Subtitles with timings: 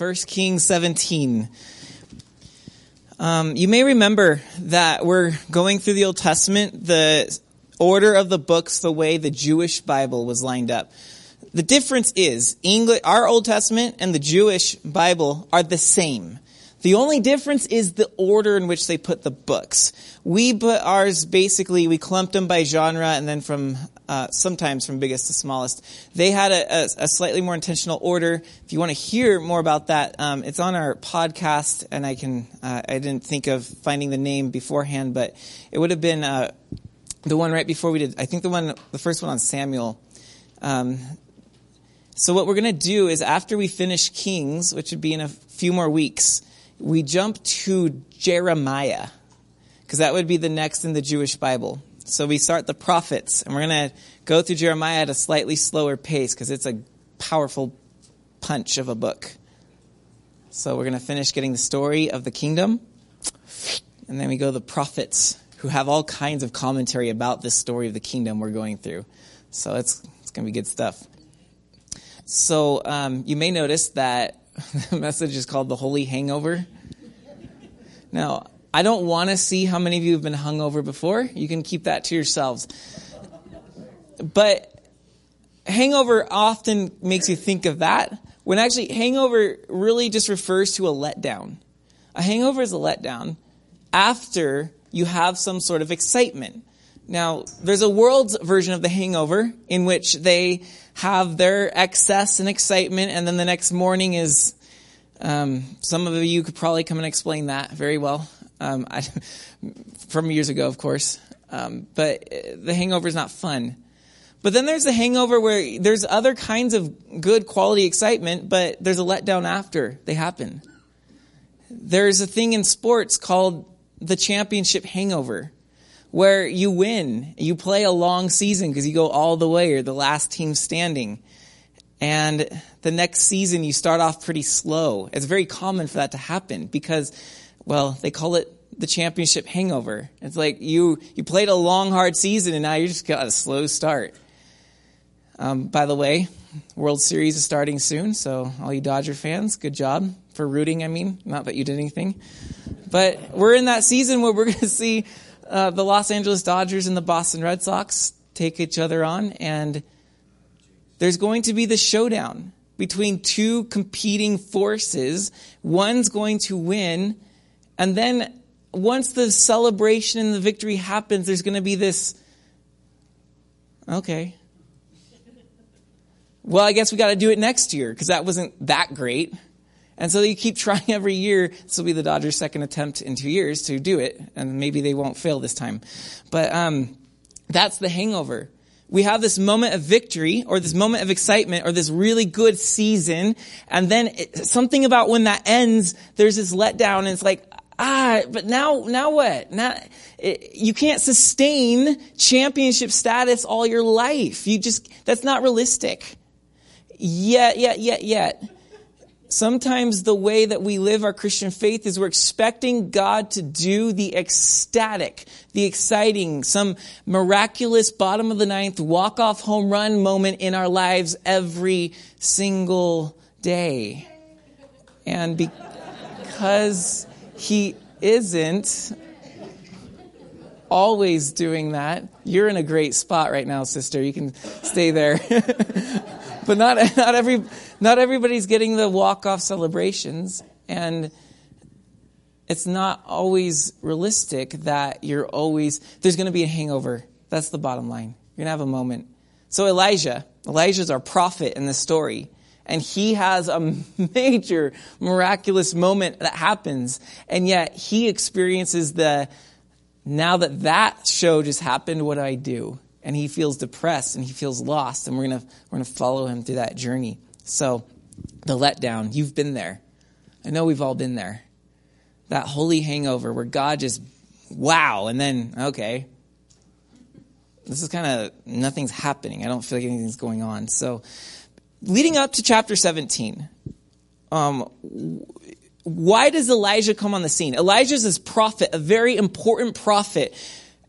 [0.00, 1.46] 1 Kings 17.
[3.18, 7.38] Um, you may remember that we're going through the Old Testament, the
[7.78, 10.90] order of the books, the way the Jewish Bible was lined up.
[11.52, 16.38] The difference is English, our Old Testament and the Jewish Bible are the same.
[16.80, 19.92] The only difference is the order in which they put the books.
[20.24, 23.76] We put ours basically, we clumped them by genre and then from,
[24.10, 25.86] uh, sometimes from biggest to smallest.
[26.16, 28.42] They had a, a, a, slightly more intentional order.
[28.64, 32.16] If you want to hear more about that, um, it's on our podcast and I
[32.16, 35.36] can, uh, I didn't think of finding the name beforehand, but
[35.70, 36.50] it would have been, uh,
[37.22, 40.00] the one right before we did, I think the one, the first one on Samuel.
[40.60, 40.98] Um,
[42.16, 45.20] so what we're going to do is after we finish Kings, which would be in
[45.20, 46.42] a few more weeks,
[46.80, 49.06] we jump to Jeremiah,
[49.82, 51.80] because that would be the next in the Jewish Bible.
[52.10, 55.54] So we start the prophets, and we're going to go through Jeremiah at a slightly
[55.54, 56.80] slower pace, because it's a
[57.18, 57.72] powerful
[58.40, 59.30] punch of a book.
[60.50, 62.80] So we're going to finish getting the story of the kingdom,
[64.08, 67.54] and then we go to the prophets, who have all kinds of commentary about this
[67.54, 69.06] story of the kingdom we're going through.
[69.52, 71.00] So it's, it's going to be good stuff.
[72.24, 74.42] So um, you may notice that
[74.90, 76.66] the message is called The Holy Hangover.
[78.10, 81.22] Now, I don't want to see how many of you have been hungover before.
[81.22, 82.68] You can keep that to yourselves.
[84.22, 84.72] But
[85.66, 90.92] hangover often makes you think of that, when actually hangover really just refers to a
[90.92, 91.56] letdown.
[92.14, 93.36] A hangover is a letdown
[93.92, 96.64] after you have some sort of excitement.
[97.08, 100.62] Now, there's a world's version of the hangover in which they
[100.94, 104.54] have their excess and excitement, and then the next morning is.
[105.22, 108.26] Um, some of you could probably come and explain that very well
[108.60, 109.02] um, I,
[110.08, 111.18] from years ago, of course.
[111.50, 113.76] Um, but the hangover is not fun.
[114.42, 118.98] But then there's the hangover where there's other kinds of good quality excitement, but there's
[118.98, 120.62] a letdown after they happen.
[121.70, 123.66] There's a thing in sports called
[124.00, 125.52] the championship hangover
[126.10, 127.34] where you win.
[127.36, 129.70] You play a long season because you go all the way.
[129.70, 131.22] You're the last team standing.
[132.00, 132.48] And
[132.80, 135.10] the next season you start off pretty slow.
[135.12, 137.12] It's very common for that to happen because,
[137.70, 140.10] well, they call it the championship hangover.
[140.20, 143.30] It's like you, you played a long, hard season and now you just got a
[143.30, 144.12] slow start.
[145.38, 146.26] Um, by the way,
[146.74, 150.88] World Series is starting soon, so all you Dodger fans, good job for rooting, I
[150.88, 151.20] mean.
[151.24, 152.20] Not that you did anything.
[152.90, 155.04] But we're in that season where we're going to see
[155.48, 159.84] uh, the Los Angeles Dodgers and the Boston Red Sox take each other on, and
[160.98, 165.30] there's going to be the showdown between two competing forces.
[165.62, 167.14] One's going to win,
[167.80, 168.42] and then
[168.72, 172.14] once the celebration and the victory happens, there's going to be this.
[173.88, 174.34] Okay.
[176.42, 179.32] Well, I guess we got to do it next year because that wasn't that great.
[179.96, 181.48] And so you keep trying every year.
[181.48, 184.82] This will be the Dodgers' second attempt in two years to do it, and maybe
[184.82, 185.80] they won't fail this time.
[186.30, 186.98] But um,
[187.48, 188.50] that's the hangover.
[188.90, 192.58] We have this moment of victory, or this moment of excitement, or this really good
[192.58, 193.36] season,
[193.68, 197.46] and then it, something about when that ends, there's this letdown, and it's like,
[197.80, 199.50] ah, but now, now what?
[199.50, 199.74] Now,
[200.18, 204.46] it, you can't sustain championship status all your life.
[204.46, 206.16] You just, that's not realistic.
[206.98, 208.42] Yet, yet, yet, yet
[209.32, 213.92] Sometimes the way that we live our Christian faith is we're expecting God to do
[213.92, 216.74] the ecstatic, the exciting, some
[217.06, 223.16] miraculous bottom of the ninth walk off home run moment in our lives every single
[223.40, 224.08] day.
[225.06, 227.06] And because
[227.40, 228.92] He isn't
[230.68, 234.02] always doing that, you're in a great spot right now, sister.
[234.02, 235.18] You can stay there.
[236.46, 237.42] but not, not every,
[237.80, 241.10] not everybody's getting the walk-off celebrations, and
[242.46, 247.04] it's not always realistic that you're always, there's going to be a hangover.
[247.30, 248.14] That's the bottom line.
[248.36, 249.08] You're going to have a moment.
[249.48, 252.30] So Elijah, Elijah's our prophet in this story.
[252.70, 253.58] And he has a
[254.14, 257.00] major miraculous moment that happens.
[257.28, 259.28] And yet he experiences the,
[260.04, 262.78] now that that show just happened, what do I do?
[263.02, 265.08] And he feels depressed and he feels lost.
[265.08, 267.18] And we're going to, we're going to follow him through that journey.
[267.44, 267.84] So,
[268.46, 269.80] the letdown, you've been there.
[270.44, 271.42] I know we've all been there.
[272.28, 274.00] That holy hangover where God just,
[274.50, 276.06] wow, and then, okay,
[277.66, 279.44] this is kind of, nothing's happening.
[279.44, 280.68] I don't feel like anything's going on.
[280.68, 281.02] So,
[281.82, 283.48] leading up to chapter 17,
[284.32, 284.68] um,
[285.84, 287.54] why does Elijah come on the scene?
[287.54, 290.34] Elijah is this prophet, a very important prophet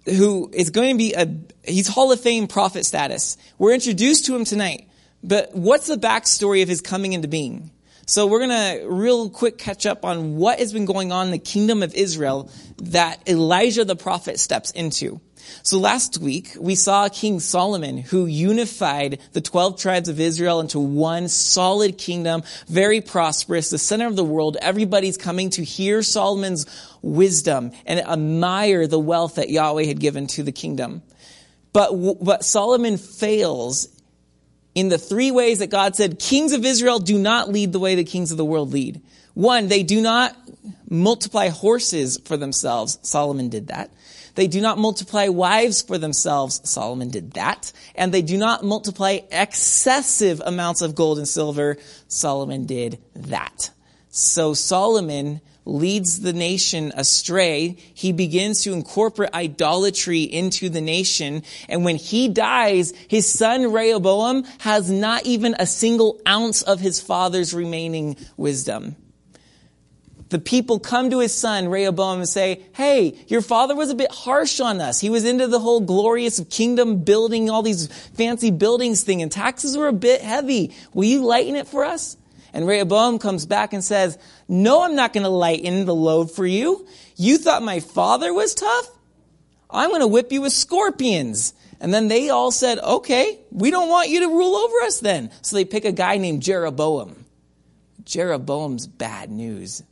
[0.05, 1.27] who is going to be a,
[1.63, 3.38] he's Hall of Fame prophet status.
[3.57, 4.88] We're introduced to him tonight.
[5.23, 7.71] But what's the backstory of his coming into being?
[8.07, 11.31] So we're going to real quick catch up on what has been going on in
[11.31, 15.21] the kingdom of Israel that Elijah the prophet steps into.
[15.63, 20.79] So last week we saw King Solomon who unified the 12 tribes of Israel into
[20.79, 24.57] one solid kingdom, very prosperous, the center of the world.
[24.61, 26.65] Everybody's coming to hear Solomon's
[27.01, 31.01] wisdom and admire the wealth that Yahweh had given to the kingdom.
[31.73, 31.91] But,
[32.21, 33.87] but Solomon fails
[34.75, 37.95] in the three ways that God said kings of Israel do not lead the way
[37.95, 39.01] the kings of the world lead.
[39.33, 40.35] One, they do not
[40.89, 42.99] multiply horses for themselves.
[43.01, 43.91] Solomon did that.
[44.36, 46.62] They do not multiply wives for themselves.
[46.69, 47.72] Solomon did that.
[47.95, 51.78] And they do not multiply excessive amounts of gold and silver.
[52.07, 53.72] Solomon did that.
[54.10, 57.78] So Solomon leads the nation astray.
[57.94, 61.44] He begins to incorporate idolatry into the nation.
[61.69, 67.00] And when he dies, his son Rehoboam has not even a single ounce of his
[67.00, 68.95] father's remaining wisdom
[70.31, 74.12] the people come to his son, Rehoboam, and say, Hey, your father was a bit
[74.12, 75.01] harsh on us.
[75.01, 79.78] He was into the whole glorious kingdom building, all these fancy buildings thing, and taxes
[79.78, 80.74] were a bit heavy.
[80.94, 82.16] Will you lighten it for us?
[82.54, 84.18] And Rehoboam comes back and says,
[84.48, 86.88] No, I'm not going to lighten the load for you.
[87.18, 88.88] You thought my father was tough?
[89.69, 91.54] I'm going to whip you with scorpions.
[91.81, 95.30] And then they all said, Okay, we don't want you to rule over us then.
[95.42, 97.25] So they pick a guy named Jeroboam.
[98.06, 99.83] Jeroboam's bad news.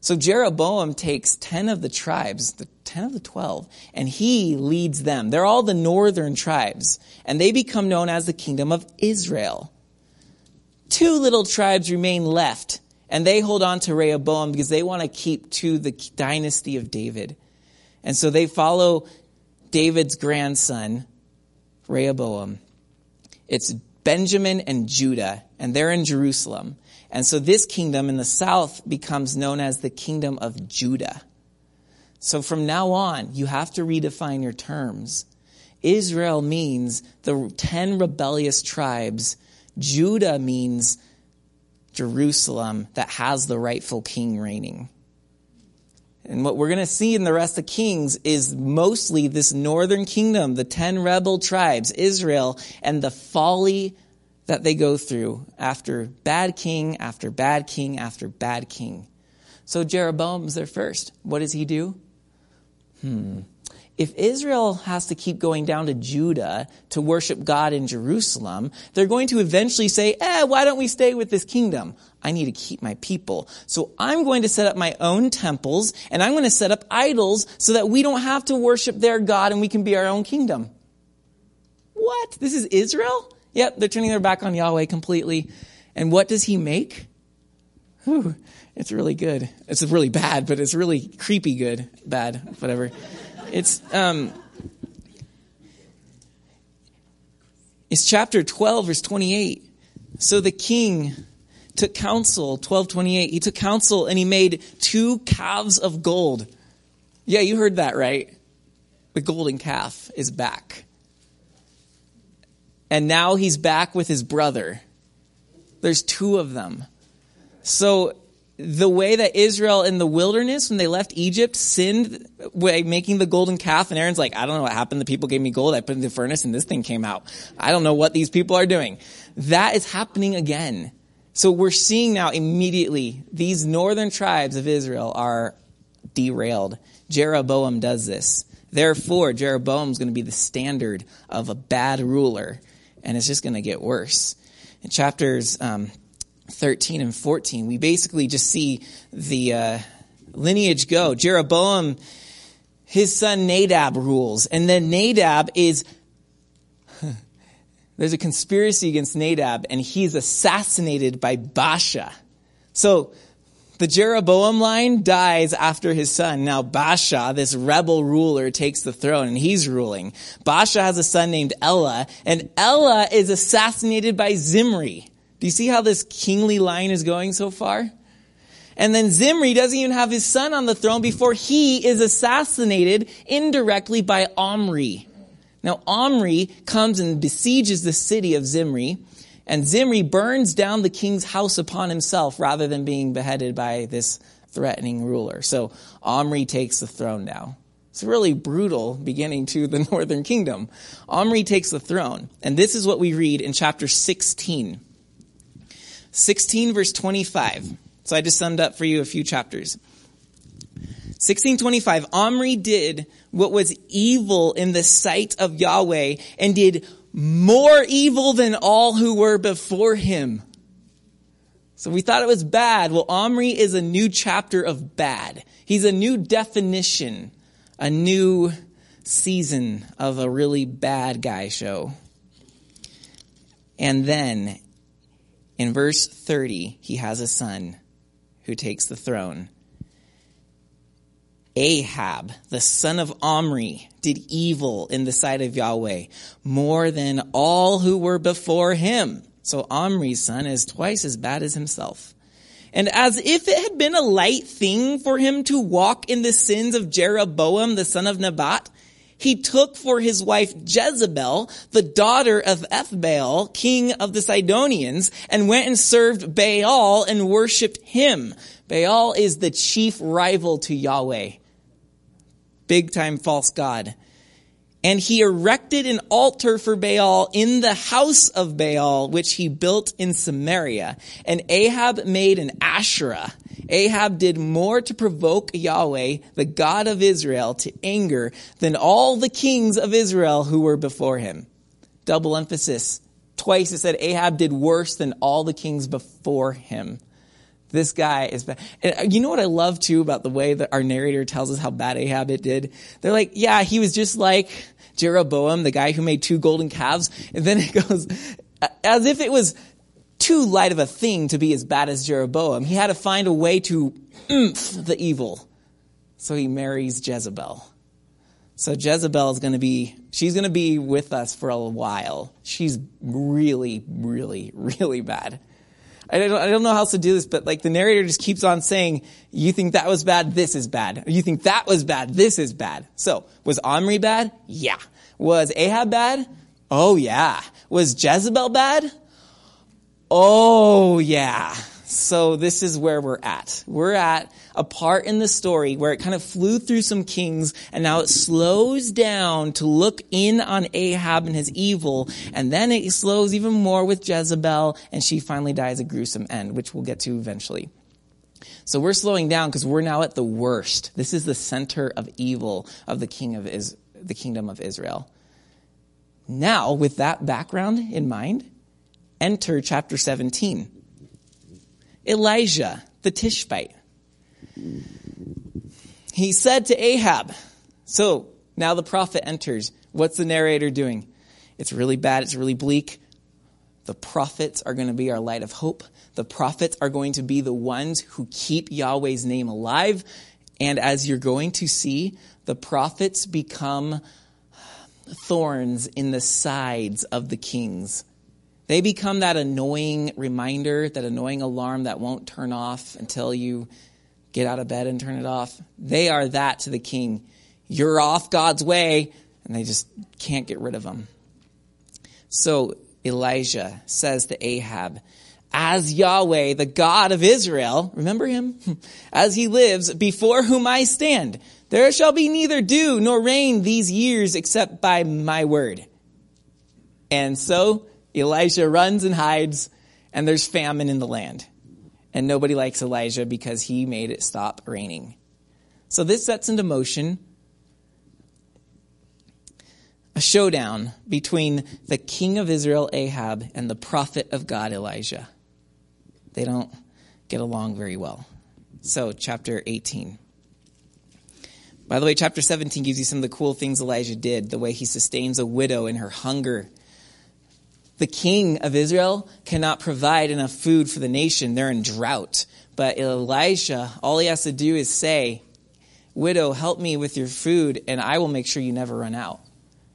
[0.00, 5.02] So Jeroboam takes 10 of the tribes, the 10 of the 12, and he leads
[5.02, 5.30] them.
[5.30, 9.72] They're all the northern tribes, and they become known as the kingdom of Israel.
[10.88, 15.08] Two little tribes remain left, and they hold on to Rehoboam because they want to
[15.08, 17.36] keep to the dynasty of David.
[18.04, 19.06] And so they follow
[19.70, 21.06] David's grandson,
[21.88, 22.58] Rehoboam.
[23.48, 26.76] It's Benjamin and Judah, and they're in Jerusalem.
[27.10, 31.22] And so this kingdom in the south becomes known as the kingdom of Judah.
[32.18, 35.24] So from now on, you have to redefine your terms.
[35.82, 39.36] Israel means the 10 rebellious tribes.
[39.78, 40.98] Judah means
[41.92, 44.88] Jerusalem that has the rightful king reigning.
[46.24, 50.04] And what we're going to see in the rest of Kings is mostly this northern
[50.04, 53.96] kingdom, the 10 rebel tribes, Israel, and the folly
[54.48, 59.06] that they go through after bad king after bad king after bad king.
[59.66, 61.12] So Jeroboam's their first.
[61.22, 61.94] What does he do?
[63.02, 63.40] Hmm.
[63.98, 69.06] If Israel has to keep going down to Judah to worship God in Jerusalem, they're
[69.06, 71.94] going to eventually say, eh, why don't we stay with this kingdom?
[72.22, 73.48] I need to keep my people.
[73.66, 76.84] So I'm going to set up my own temples and I'm going to set up
[76.90, 80.06] idols so that we don't have to worship their God and we can be our
[80.06, 80.70] own kingdom.
[81.92, 82.38] What?
[82.40, 83.34] This is Israel?
[83.58, 85.50] Yep, they're turning their back on Yahweh completely.
[85.96, 87.08] And what does he make?
[88.04, 88.36] Whew,
[88.76, 89.50] it's really good.
[89.66, 91.90] It's really bad, but it's really creepy good.
[92.06, 92.92] Bad, whatever.
[93.50, 94.32] It's, um,
[97.90, 99.68] it's chapter 12, verse 28.
[100.20, 101.16] So the king
[101.74, 103.30] took counsel, 1228.
[103.30, 106.46] He took counsel and he made two calves of gold.
[107.24, 108.32] Yeah, you heard that right.
[109.14, 110.84] The golden calf is back
[112.90, 114.80] and now he's back with his brother.
[115.80, 116.84] There's two of them.
[117.62, 118.14] So
[118.58, 123.26] the way that Israel in the wilderness, when they left Egypt, sinned by making the
[123.26, 125.00] golden calf, and Aaron's like, I don't know what happened.
[125.00, 125.74] The people gave me gold.
[125.74, 127.22] I put in the furnace, and this thing came out.
[127.58, 128.98] I don't know what these people are doing.
[129.36, 130.90] That is happening again.
[131.34, 135.54] So we're seeing now immediately these northern tribes of Israel are
[136.14, 136.78] derailed.
[137.08, 138.44] Jeroboam does this.
[138.72, 142.60] Therefore, Jeroboam's going to be the standard of a bad ruler
[143.04, 144.36] and it's just going to get worse.
[144.82, 145.90] In chapters um,
[146.50, 149.78] 13 and 14, we basically just see the uh,
[150.32, 151.14] lineage go.
[151.14, 151.96] Jeroboam,
[152.84, 155.84] his son Nadab rules, and then Nadab is.
[157.96, 162.12] There's a conspiracy against Nadab, and he's assassinated by Baasha.
[162.72, 163.12] So
[163.78, 166.44] the Jeroboam line dies after his son.
[166.44, 170.12] Now Baasha, this rebel ruler, takes the throne and he's ruling.
[170.44, 175.08] Baasha has a son named Elah, and Elah is assassinated by Zimri.
[175.40, 177.88] Do you see how this kingly line is going so far?
[178.76, 183.08] And then Zimri doesn't even have his son on the throne before he is assassinated
[183.26, 185.08] indirectly by Omri.
[185.62, 188.98] Now Omri comes and besieges the city of Zimri.
[189.48, 194.20] And Zimri burns down the king's house upon himself rather than being beheaded by this
[194.50, 195.40] threatening ruler.
[195.40, 197.56] So Omri takes the throne now.
[197.90, 200.68] It's a really brutal beginning to the northern kingdom.
[201.08, 202.28] Omri takes the throne.
[202.42, 204.80] And this is what we read in chapter 16.
[206.10, 207.76] 16 verse 25.
[208.04, 209.78] So I just summed up for you a few chapters.
[211.20, 216.86] 1625, Omri did what was evil in the sight of Yahweh and did
[217.18, 220.40] more evil than all who were before him.
[221.74, 222.92] So we thought it was bad.
[222.92, 225.42] Well, Omri is a new chapter of bad.
[225.64, 227.32] He's a new definition,
[227.76, 228.52] a new
[229.02, 231.92] season of a really bad guy show.
[233.80, 234.60] And then
[235.56, 237.78] in verse 30, he has a son
[238.44, 239.48] who takes the throne.
[241.58, 246.04] Ahab, the son of Omri, did evil in the sight of Yahweh
[246.44, 249.24] more than all who were before him.
[249.42, 252.14] So Omri's son is twice as bad as himself.
[252.72, 256.32] And as if it had been a light thing for him to walk in the
[256.32, 258.70] sins of Jeroboam, the son of Nebat,
[259.16, 265.48] he took for his wife Jezebel, the daughter of Ethbaal, king of the Sidonians, and
[265.48, 268.32] went and served Baal and worshiped him.
[268.68, 271.30] Baal is the chief rival to Yahweh.
[272.68, 273.94] Big time false god.
[274.84, 279.92] And he erected an altar for Baal in the house of Baal, which he built
[279.98, 280.96] in Samaria.
[281.24, 283.32] And Ahab made an Asherah.
[283.68, 289.28] Ahab did more to provoke Yahweh, the God of Israel, to anger than all the
[289.28, 291.46] kings of Israel who were before him.
[292.04, 293.00] Double emphasis.
[293.36, 296.98] Twice it said Ahab did worse than all the kings before him.
[297.70, 298.58] This guy is bad.
[298.82, 301.50] And uh, you know what I love too about the way that our narrator tells
[301.50, 302.72] us how bad Ahab it did?
[303.00, 304.50] They're like, yeah, he was just like
[304.96, 307.10] Jeroboam, the guy who made two golden calves.
[307.34, 308.08] And then it goes,
[308.82, 309.54] as if it was
[310.18, 312.64] too light of a thing to be as bad as Jeroboam.
[312.64, 313.94] He had to find a way to
[314.30, 315.48] oomph the evil.
[316.16, 317.64] So he marries Jezebel.
[318.56, 322.34] So Jezebel is going to be, she's going to be with us for a while.
[322.42, 325.38] She's really, really, really bad.
[326.10, 328.20] I don't, I don't know how else to do this, but like the narrator just
[328.20, 331.04] keeps on saying, you think that was bad, this is bad.
[331.06, 332.86] You think that was bad, this is bad.
[332.96, 334.32] So, was Omri bad?
[334.46, 334.78] Yeah.
[335.18, 336.26] Was Ahab bad?
[336.70, 337.40] Oh yeah.
[337.68, 338.90] Was Jezebel bad?
[340.10, 341.52] Oh yeah.
[341.84, 343.64] So this is where we're at.
[343.66, 347.54] We're at a part in the story where it kind of flew through some kings
[347.72, 352.08] and now it slows down to look in on Ahab and his evil.
[352.34, 356.56] And then it slows even more with Jezebel and she finally dies a gruesome end,
[356.56, 357.70] which we'll get to eventually.
[358.64, 360.90] So we're slowing down because we're now at the worst.
[360.96, 365.10] This is the center of evil of the king of Is- the kingdom of Israel.
[366.26, 368.50] Now, with that background in mind,
[369.20, 370.70] enter chapter 17.
[372.06, 373.74] Elijah the Tishbite.
[376.18, 377.32] He said to Ahab,
[377.84, 379.70] so now the prophet enters.
[379.92, 381.06] What's the narrator doing?
[381.58, 382.24] It's really bad.
[382.24, 383.00] It's really bleak.
[383.84, 385.84] The prophets are going to be our light of hope.
[386.16, 390.02] The prophets are going to be the ones who keep Yahweh's name alive.
[390.58, 394.00] And as you're going to see, the prophets become
[395.26, 398.02] thorns in the sides of the kings.
[398.66, 403.68] They become that annoying reminder, that annoying alarm that won't turn off until you
[404.38, 405.60] get out of bed and turn it off.
[405.78, 407.26] They are that to the king.
[407.66, 409.12] You're off God's way,
[409.44, 409.88] and they just
[410.20, 411.08] can't get rid of them.
[412.28, 415.00] So Elijah says to Ahab,
[415.52, 418.60] as Yahweh, the God of Israel, remember him?
[419.12, 421.40] As he lives, before whom I stand,
[421.70, 425.84] there shall be neither dew nor rain these years except by my word.
[427.10, 429.70] And so Elijah runs and hides,
[430.12, 431.46] and there's famine in the land.
[432.14, 435.14] And nobody likes Elijah because he made it stop raining.
[435.88, 437.18] So this sets into motion
[440.18, 445.28] a showdown between the king of Israel, Ahab, and the prophet of God, Elijah.
[446.32, 446.72] They don't
[447.28, 448.26] get along very well.
[448.80, 450.18] So, chapter 18.
[451.86, 454.58] By the way, chapter 17 gives you some of the cool things Elijah did, the
[454.58, 456.68] way he sustains a widow in her hunger
[457.98, 461.54] the king of Israel cannot provide enough food for the nation.
[461.54, 462.46] They're in drought.
[462.76, 465.42] But Elisha, all he has to do is say,
[466.14, 469.40] Widow, help me with your food, and I will make sure you never run out.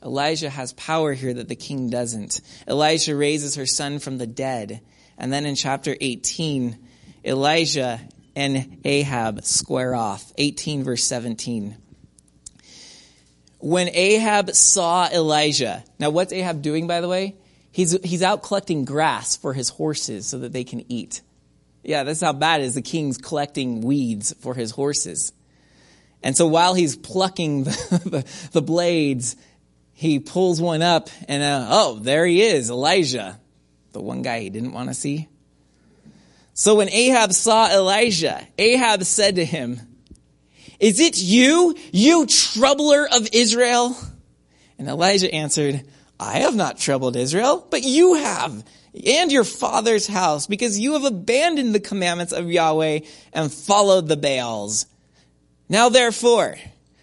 [0.03, 2.41] Elijah has power here that the king doesn't.
[2.67, 4.81] Elijah raises her son from the dead.
[5.17, 6.77] And then in chapter 18,
[7.23, 8.01] Elijah
[8.35, 10.33] and Ahab square off.
[10.37, 11.77] 18 verse 17.
[13.59, 17.37] When Ahab saw Elijah, now what's Ahab doing by the way?
[17.73, 21.21] He's, he's out collecting grass for his horses so that they can eat.
[21.81, 22.75] Yeah, that's how bad it is.
[22.75, 25.33] The king's collecting weeds for his horses.
[26.21, 27.71] And so while he's plucking the,
[28.05, 29.35] the, the blades,
[29.91, 33.39] he pulls one up and, uh, oh, there he is, Elijah,
[33.91, 35.27] the one guy he didn't want to see.
[36.53, 39.81] So when Ahab saw Elijah, Ahab said to him,
[40.79, 43.97] Is it you, you troubler of Israel?
[44.77, 45.83] And Elijah answered,
[46.23, 48.63] I have not troubled Israel, but you have,
[49.05, 53.01] and your father's house, because you have abandoned the commandments of Yahweh
[53.33, 54.85] and followed the Baals.
[55.67, 56.55] Now therefore,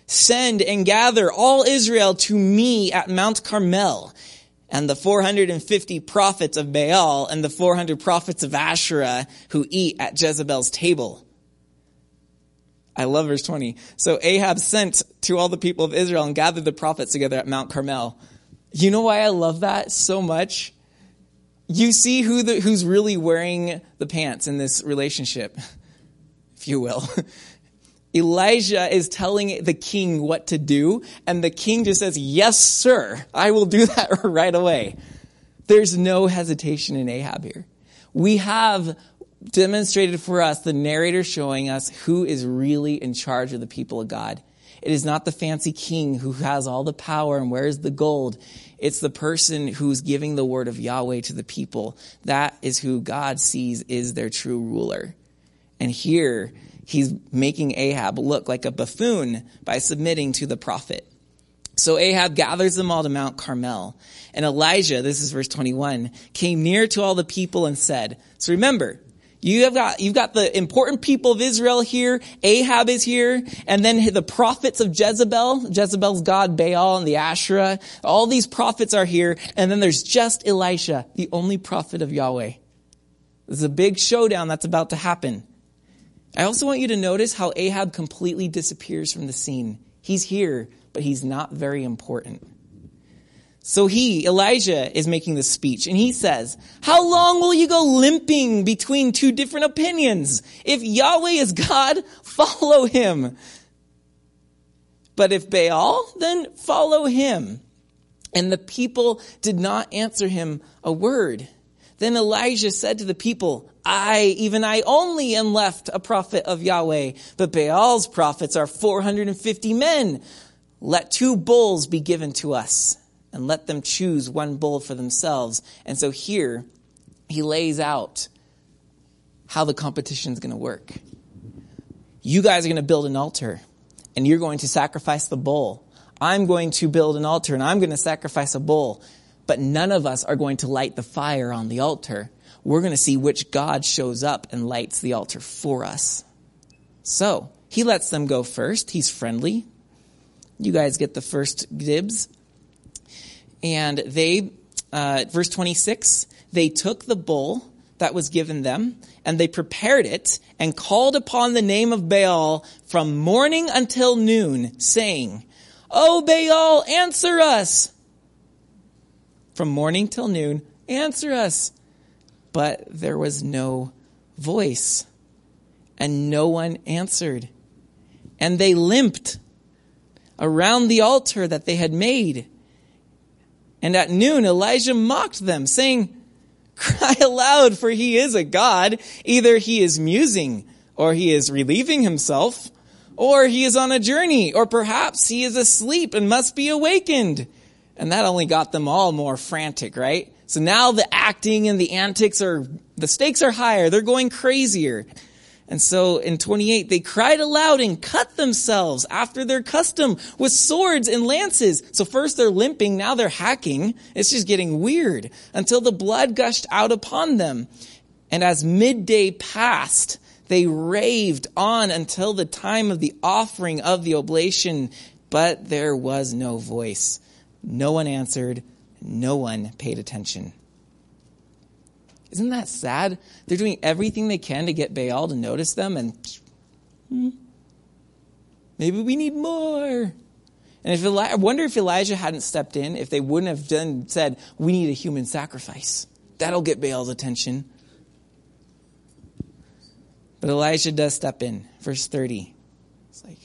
[0.07, 4.15] send and gather all Israel to me at Mount Carmel,
[4.71, 10.21] and the 450 prophets of Baal and the 400 prophets of Asherah who eat at
[10.21, 11.27] Jezebel's table.
[12.97, 13.77] I love verse 20.
[13.97, 17.49] So Ahab sent to all the people of Israel and gathered the prophets together at
[17.49, 18.19] Mount Carmel.
[18.73, 20.73] You know why I love that so much?
[21.67, 25.57] You see who the, who's really wearing the pants in this relationship,
[26.57, 27.03] if you will.
[28.15, 33.25] Elijah is telling the king what to do, and the king just says, Yes, sir,
[33.33, 34.97] I will do that right away.
[35.69, 37.67] There's no hesitation in Ahab here.
[38.13, 38.99] We have
[39.45, 44.01] demonstrated for us the narrator showing us who is really in charge of the people
[44.01, 44.43] of God.
[44.83, 48.39] It is not the fancy king who has all the power and wears the gold.
[48.79, 51.99] It's the person who's giving the word of Yahweh to the people.
[52.25, 55.15] That is who God sees is their true ruler.
[55.79, 56.53] And here,
[56.87, 61.07] he's making Ahab look like a buffoon by submitting to the prophet.
[61.77, 63.97] So Ahab gathers them all to Mount Carmel.
[64.35, 68.53] And Elijah, this is verse 21, came near to all the people and said, so
[68.53, 69.01] remember,
[69.43, 72.21] you have got, you've got the important people of Israel here.
[72.43, 73.43] Ahab is here.
[73.67, 77.79] And then the prophets of Jezebel, Jezebel's god Baal and the Asherah.
[78.05, 79.39] All these prophets are here.
[79.57, 82.53] And then there's just Elisha, the only prophet of Yahweh.
[83.47, 85.47] There's a big showdown that's about to happen.
[86.37, 89.79] I also want you to notice how Ahab completely disappears from the scene.
[90.03, 92.47] He's here, but he's not very important.
[93.63, 97.85] So he, Elijah, is making this speech and he says, how long will you go
[97.85, 100.43] limping between two different opinions?
[100.65, 103.37] If Yahweh is God, follow him.
[105.15, 107.61] But if Baal, then follow him.
[108.33, 111.47] And the people did not answer him a word.
[111.99, 116.63] Then Elijah said to the people, I, even I only am left a prophet of
[116.63, 120.23] Yahweh, but Baal's prophets are 450 men.
[120.81, 122.97] Let two bulls be given to us
[123.33, 125.63] and let them choose one bull for themselves.
[125.87, 126.65] And so here,
[127.29, 128.29] he lays out
[129.47, 130.93] how the competition is going to work.
[132.23, 133.61] You guys are going to build an altar,
[134.17, 135.87] and you're going to sacrifice the bull.
[136.21, 139.03] I'm going to build an altar, and I'm going to sacrifice a bull.
[139.47, 142.31] But none of us are going to light the fire on the altar.
[142.63, 146.25] We're going to see which God shows up and lights the altar for us.
[147.03, 148.91] So, he lets them go first.
[148.91, 149.67] He's friendly.
[150.59, 152.29] You guys get the first dibs
[153.63, 154.53] and they,
[154.93, 160.39] uh, verse 26, they took the bull that was given them and they prepared it
[160.59, 165.45] and called upon the name of Baal from morning until noon, saying,
[165.91, 167.93] O Baal, answer us.
[169.55, 171.73] From morning till noon, answer us.
[172.53, 173.93] But there was no
[174.39, 175.07] voice
[175.99, 177.49] and no one answered.
[178.41, 179.39] And they limped
[180.39, 182.47] around the altar that they had made
[183.83, 186.15] and at noon, Elijah mocked them, saying,
[186.77, 189.01] Cry aloud, for he is a God.
[189.25, 192.71] Either he is musing, or he is relieving himself,
[193.17, 197.47] or he is on a journey, or perhaps he is asleep and must be awakened.
[197.97, 200.33] And that only got them all more frantic, right?
[200.47, 202.67] So now the acting and the antics are,
[202.97, 203.91] the stakes are higher.
[203.91, 205.07] They're going crazier.
[205.71, 211.07] And so in 28, they cried aloud and cut themselves after their custom with swords
[211.07, 211.85] and lances.
[211.93, 213.95] So first they're limping, now they're hacking.
[214.17, 217.69] It's just getting weird until the blood gushed out upon them.
[218.33, 224.17] And as midday passed, they raved on until the time of the offering of the
[224.17, 224.91] oblation,
[225.31, 227.21] but there was no voice.
[227.63, 228.65] No one answered.
[229.01, 230.53] No one paid attention.
[232.31, 233.19] Isn't that sad?
[233.47, 236.13] They're doing everything they can to get Baal to notice them, and
[237.09, 237.31] hmm,
[238.79, 240.13] maybe we need more.
[240.83, 244.09] And if Eli- I wonder if Elijah hadn't stepped in, if they wouldn't have done
[244.09, 246.07] said, "We need a human sacrifice."
[246.39, 247.67] That'll get Baal's attention.
[250.41, 251.69] But Elijah does step in.
[251.81, 252.55] Verse 30.
[253.11, 253.39] It's like,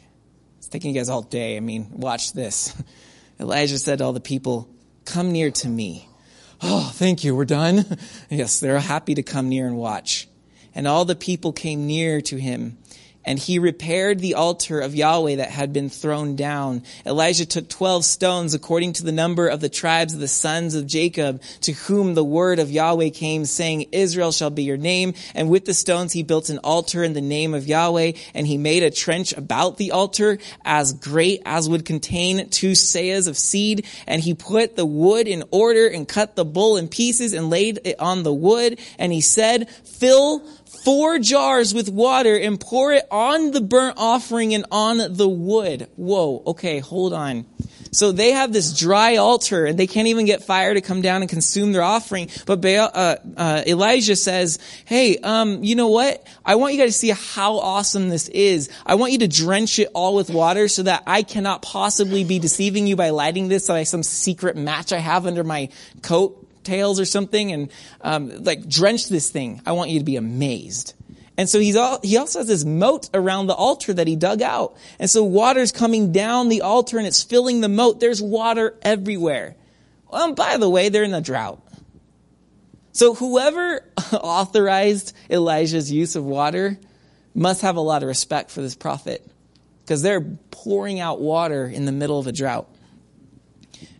[0.57, 1.57] it's taking you guys all day.
[1.57, 2.73] I mean, watch this.
[3.39, 4.69] Elijah said to all the people,
[5.03, 6.07] Come near to me.
[6.61, 7.97] Oh, thank you, we're done.
[8.29, 10.27] yes, they're happy to come near and watch.
[10.73, 12.77] And all the people came near to him,
[13.25, 16.83] and he repaired the altar of Yahweh that had been thrown down.
[17.05, 20.87] Elijah took twelve stones according to the number of the tribes of the sons of
[20.87, 25.13] Jacob, to whom the word of Yahweh came, saying, Israel shall be your name.
[25.33, 28.57] And with the stones he built an altar in the name of Yahweh, and he
[28.57, 33.85] made a trench about the altar as great as would contain two seahs of seed.
[34.07, 37.79] And he put the wood in order and cut the bull in pieces and laid
[37.83, 38.79] it on the wood.
[38.99, 40.39] And he said, fill
[40.85, 45.89] four jars with water and pour it on the burnt offering and on the wood.
[45.95, 47.45] Whoa, okay, hold on.
[47.91, 51.21] So they have this dry altar and they can't even get fire to come down
[51.21, 52.29] and consume their offering.
[52.45, 56.27] But Baal, uh, uh, Elijah says, hey, um, you know what?
[56.45, 58.69] I want you guys to see how awesome this is.
[58.85, 62.37] I want you to drench it all with water so that I cannot possibly be
[62.37, 65.69] deceiving you by lighting this by some secret match I have under my
[66.01, 69.61] coat tails or something and um, like drench this thing.
[69.65, 70.93] I want you to be amazed.
[71.37, 74.41] And so he's all, he also has this moat around the altar that he dug
[74.41, 74.77] out.
[74.99, 77.99] And so water's coming down the altar and it's filling the moat.
[77.99, 79.55] There's water everywhere.
[80.09, 81.61] Well, by the way, they're in a drought.
[82.93, 86.79] So whoever authorized Elijah's use of water
[87.33, 89.29] must have a lot of respect for this prophet
[89.83, 92.69] because they're pouring out water in the middle of a drought.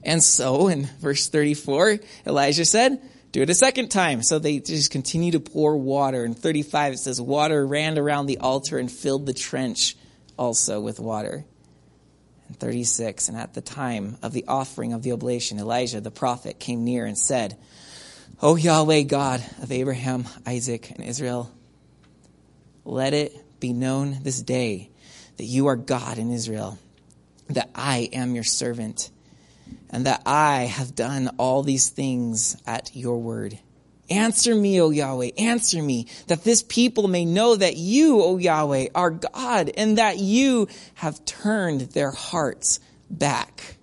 [0.05, 4.23] And so in verse 34, Elijah said, do it a second time.
[4.23, 6.23] So they just continue to pour water.
[6.23, 9.97] In 35, it says, water ran around the altar and filled the trench
[10.37, 11.43] also with water.
[12.47, 16.59] In 36, and at the time of the offering of the oblation, Elijah the prophet
[16.59, 17.57] came near and said,
[18.41, 21.51] O Yahweh God of Abraham, Isaac, and Israel,
[22.85, 24.91] let it be known this day
[25.37, 26.77] that you are God in Israel,
[27.49, 29.09] that I am your servant
[29.95, 33.57] and that I have done all these things at your word.
[34.09, 38.87] Answer me, O Yahweh, answer me, that this people may know that you, O Yahweh,
[38.93, 43.77] are God, and that you have turned their hearts back.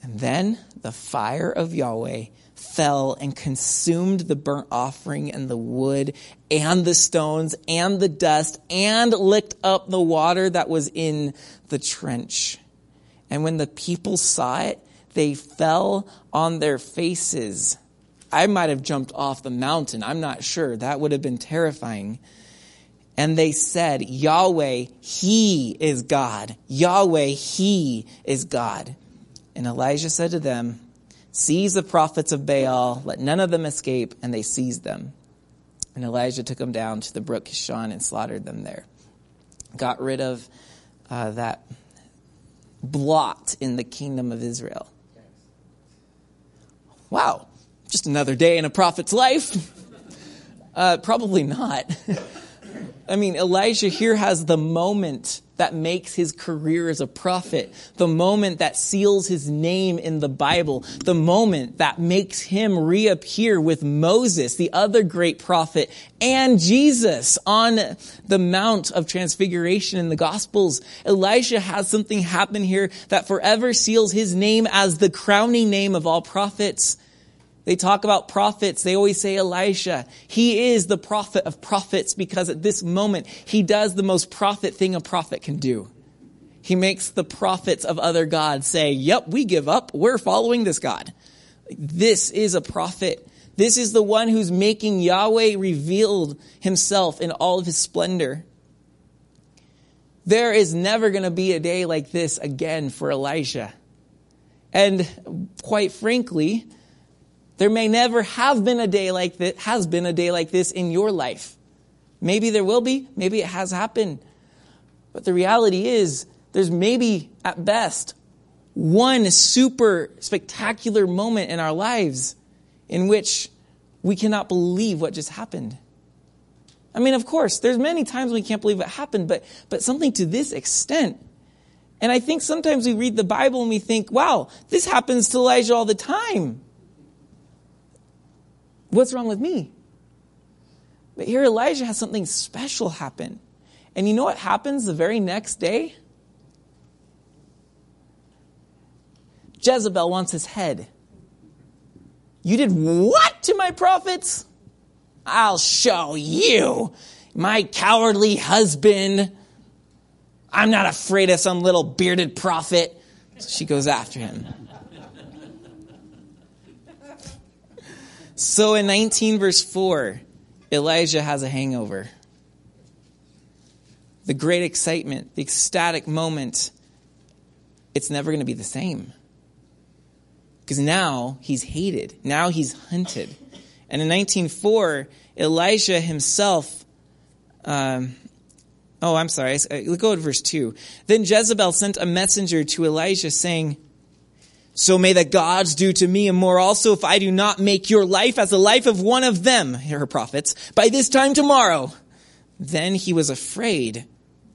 [0.00, 6.14] And then the fire of Yahweh fell and consumed the burnt offering and the wood
[6.52, 11.34] and the stones and the dust and licked up the water that was in
[11.66, 12.60] the trench.
[13.30, 14.78] And when the people saw it,
[15.14, 17.78] they fell on their faces.
[18.30, 20.02] I might have jumped off the mountain.
[20.02, 20.76] I'm not sure.
[20.76, 22.18] That would have been terrifying.
[23.16, 26.56] And they said, Yahweh, He is God.
[26.66, 28.96] Yahweh, He is God.
[29.54, 30.80] And Elijah said to them,
[31.30, 34.14] Seize the prophets of Baal, let none of them escape.
[34.22, 35.12] And they seized them.
[35.94, 38.84] And Elijah took them down to the brook Kishon and slaughtered them there.
[39.76, 40.48] Got rid of
[41.08, 41.64] uh, that
[42.84, 44.86] blot in the kingdom of Israel.
[47.10, 47.48] Wow,
[47.88, 49.70] just another day in a prophet's life?
[50.76, 51.84] Uh, probably not.
[53.08, 58.08] I mean, Elijah here has the moment that makes his career as a prophet, the
[58.08, 63.84] moment that seals his name in the Bible, the moment that makes him reappear with
[63.84, 67.78] Moses, the other great prophet, and Jesus on
[68.26, 70.80] the Mount of Transfiguration in the Gospels.
[71.06, 76.06] Elijah has something happen here that forever seals his name as the crowning name of
[76.06, 76.96] all prophets.
[77.64, 78.82] They talk about prophets.
[78.82, 80.06] They always say Elisha.
[80.28, 84.74] He is the prophet of prophets because at this moment, he does the most prophet
[84.74, 85.90] thing a prophet can do.
[86.60, 89.92] He makes the prophets of other gods say, yep, we give up.
[89.94, 91.12] We're following this God.
[91.70, 93.26] This is a prophet.
[93.56, 98.44] This is the one who's making Yahweh revealed himself in all of his splendor.
[100.26, 103.72] There is never going to be a day like this again for Elijah.
[104.72, 105.08] And
[105.62, 106.66] quite frankly,
[107.56, 110.72] there may never have been a day like this, has been a day like this
[110.72, 111.56] in your life.
[112.20, 114.18] Maybe there will be, maybe it has happened.
[115.12, 118.14] But the reality is, there's maybe at best
[118.74, 122.34] one super spectacular moment in our lives
[122.88, 123.48] in which
[124.02, 125.76] we cannot believe what just happened.
[126.94, 130.12] I mean, of course, there's many times we can't believe what happened, but, but something
[130.14, 131.24] to this extent.
[132.00, 135.38] And I think sometimes we read the Bible and we think, wow, this happens to
[135.38, 136.60] Elijah all the time.
[138.94, 139.72] What's wrong with me?
[141.16, 143.40] But here Elijah has something special happen.
[143.96, 145.96] And you know what happens the very next day?
[149.60, 150.86] Jezebel wants his head.
[152.42, 154.46] You did what to my prophets?
[155.26, 156.92] I'll show you,
[157.34, 159.32] my cowardly husband.
[160.52, 162.96] I'm not afraid of some little bearded prophet.
[163.38, 164.63] So she goes after him.
[168.36, 170.20] So in 19 verse 4,
[170.72, 172.08] Elijah has a hangover.
[174.26, 176.70] the great excitement, the ecstatic moment,
[177.94, 179.12] it's never going to be the same.
[180.60, 182.14] Because now he's hated.
[182.24, 183.36] Now he's hunted.
[183.90, 186.84] And in 1904, Elijah himself,
[187.66, 188.14] um,
[189.02, 190.74] oh, I'm sorry, let's go to verse 2.
[191.06, 193.76] Then Jezebel sent a messenger to Elijah saying,
[194.74, 197.90] so may the gods do to me and more also if I do not make
[197.90, 201.92] your life as the life of one of them, her prophets, by this time tomorrow.
[202.58, 204.06] Then he was afraid.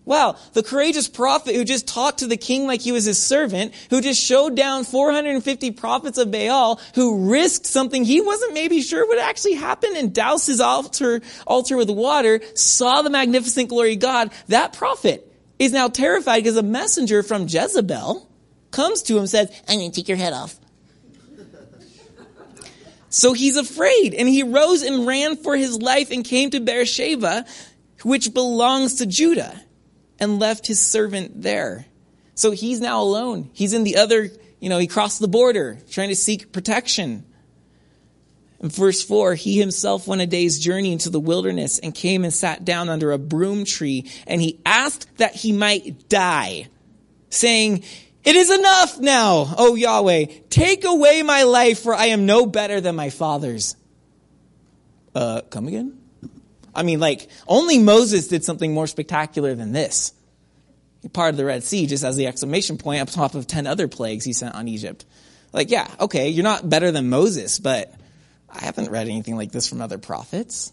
[0.04, 3.74] Wow, the courageous prophet who just talked to the king like he was his servant,
[3.92, 9.08] who just showed down 450 prophets of Baal, who risked something he wasn't maybe sure
[9.08, 14.00] would actually happen and doused his altar, altar with water, saw the magnificent glory of
[14.00, 14.32] God.
[14.48, 18.29] That prophet is now terrified because a messenger from Jezebel
[18.72, 20.56] comes to him says, I'm going to take your head off.
[23.10, 27.46] So he's afraid, and he rose and ran for his life and came to Beersheba,
[28.04, 29.60] which belongs to Judah,
[30.20, 31.86] and left his servant there.
[32.36, 33.50] So he's now alone.
[33.54, 34.30] He's in the other,
[34.60, 37.26] you know, he crossed the border trying to seek protection.
[38.62, 42.34] In verse 4, he himself went a day's journey into the wilderness and came and
[42.34, 46.68] sat down under a broom tree, and he asked that he might die,
[47.30, 47.84] saying,
[48.24, 50.26] it is enough now, O Yahweh.
[50.50, 53.76] Take away my life, for I am no better than my fathers.
[55.16, 55.98] Uh, come again?
[56.76, 60.14] I mean, like, only Moses did something more spectacular than this.
[61.02, 63.88] He parted the Red Sea just as the exclamation point up top of 10 other
[63.88, 65.06] plagues he sent on Egypt.
[65.54, 67.94] Like, yeah, okay, you're not better than Moses, but
[68.50, 70.72] I haven't read anything like this from other prophets.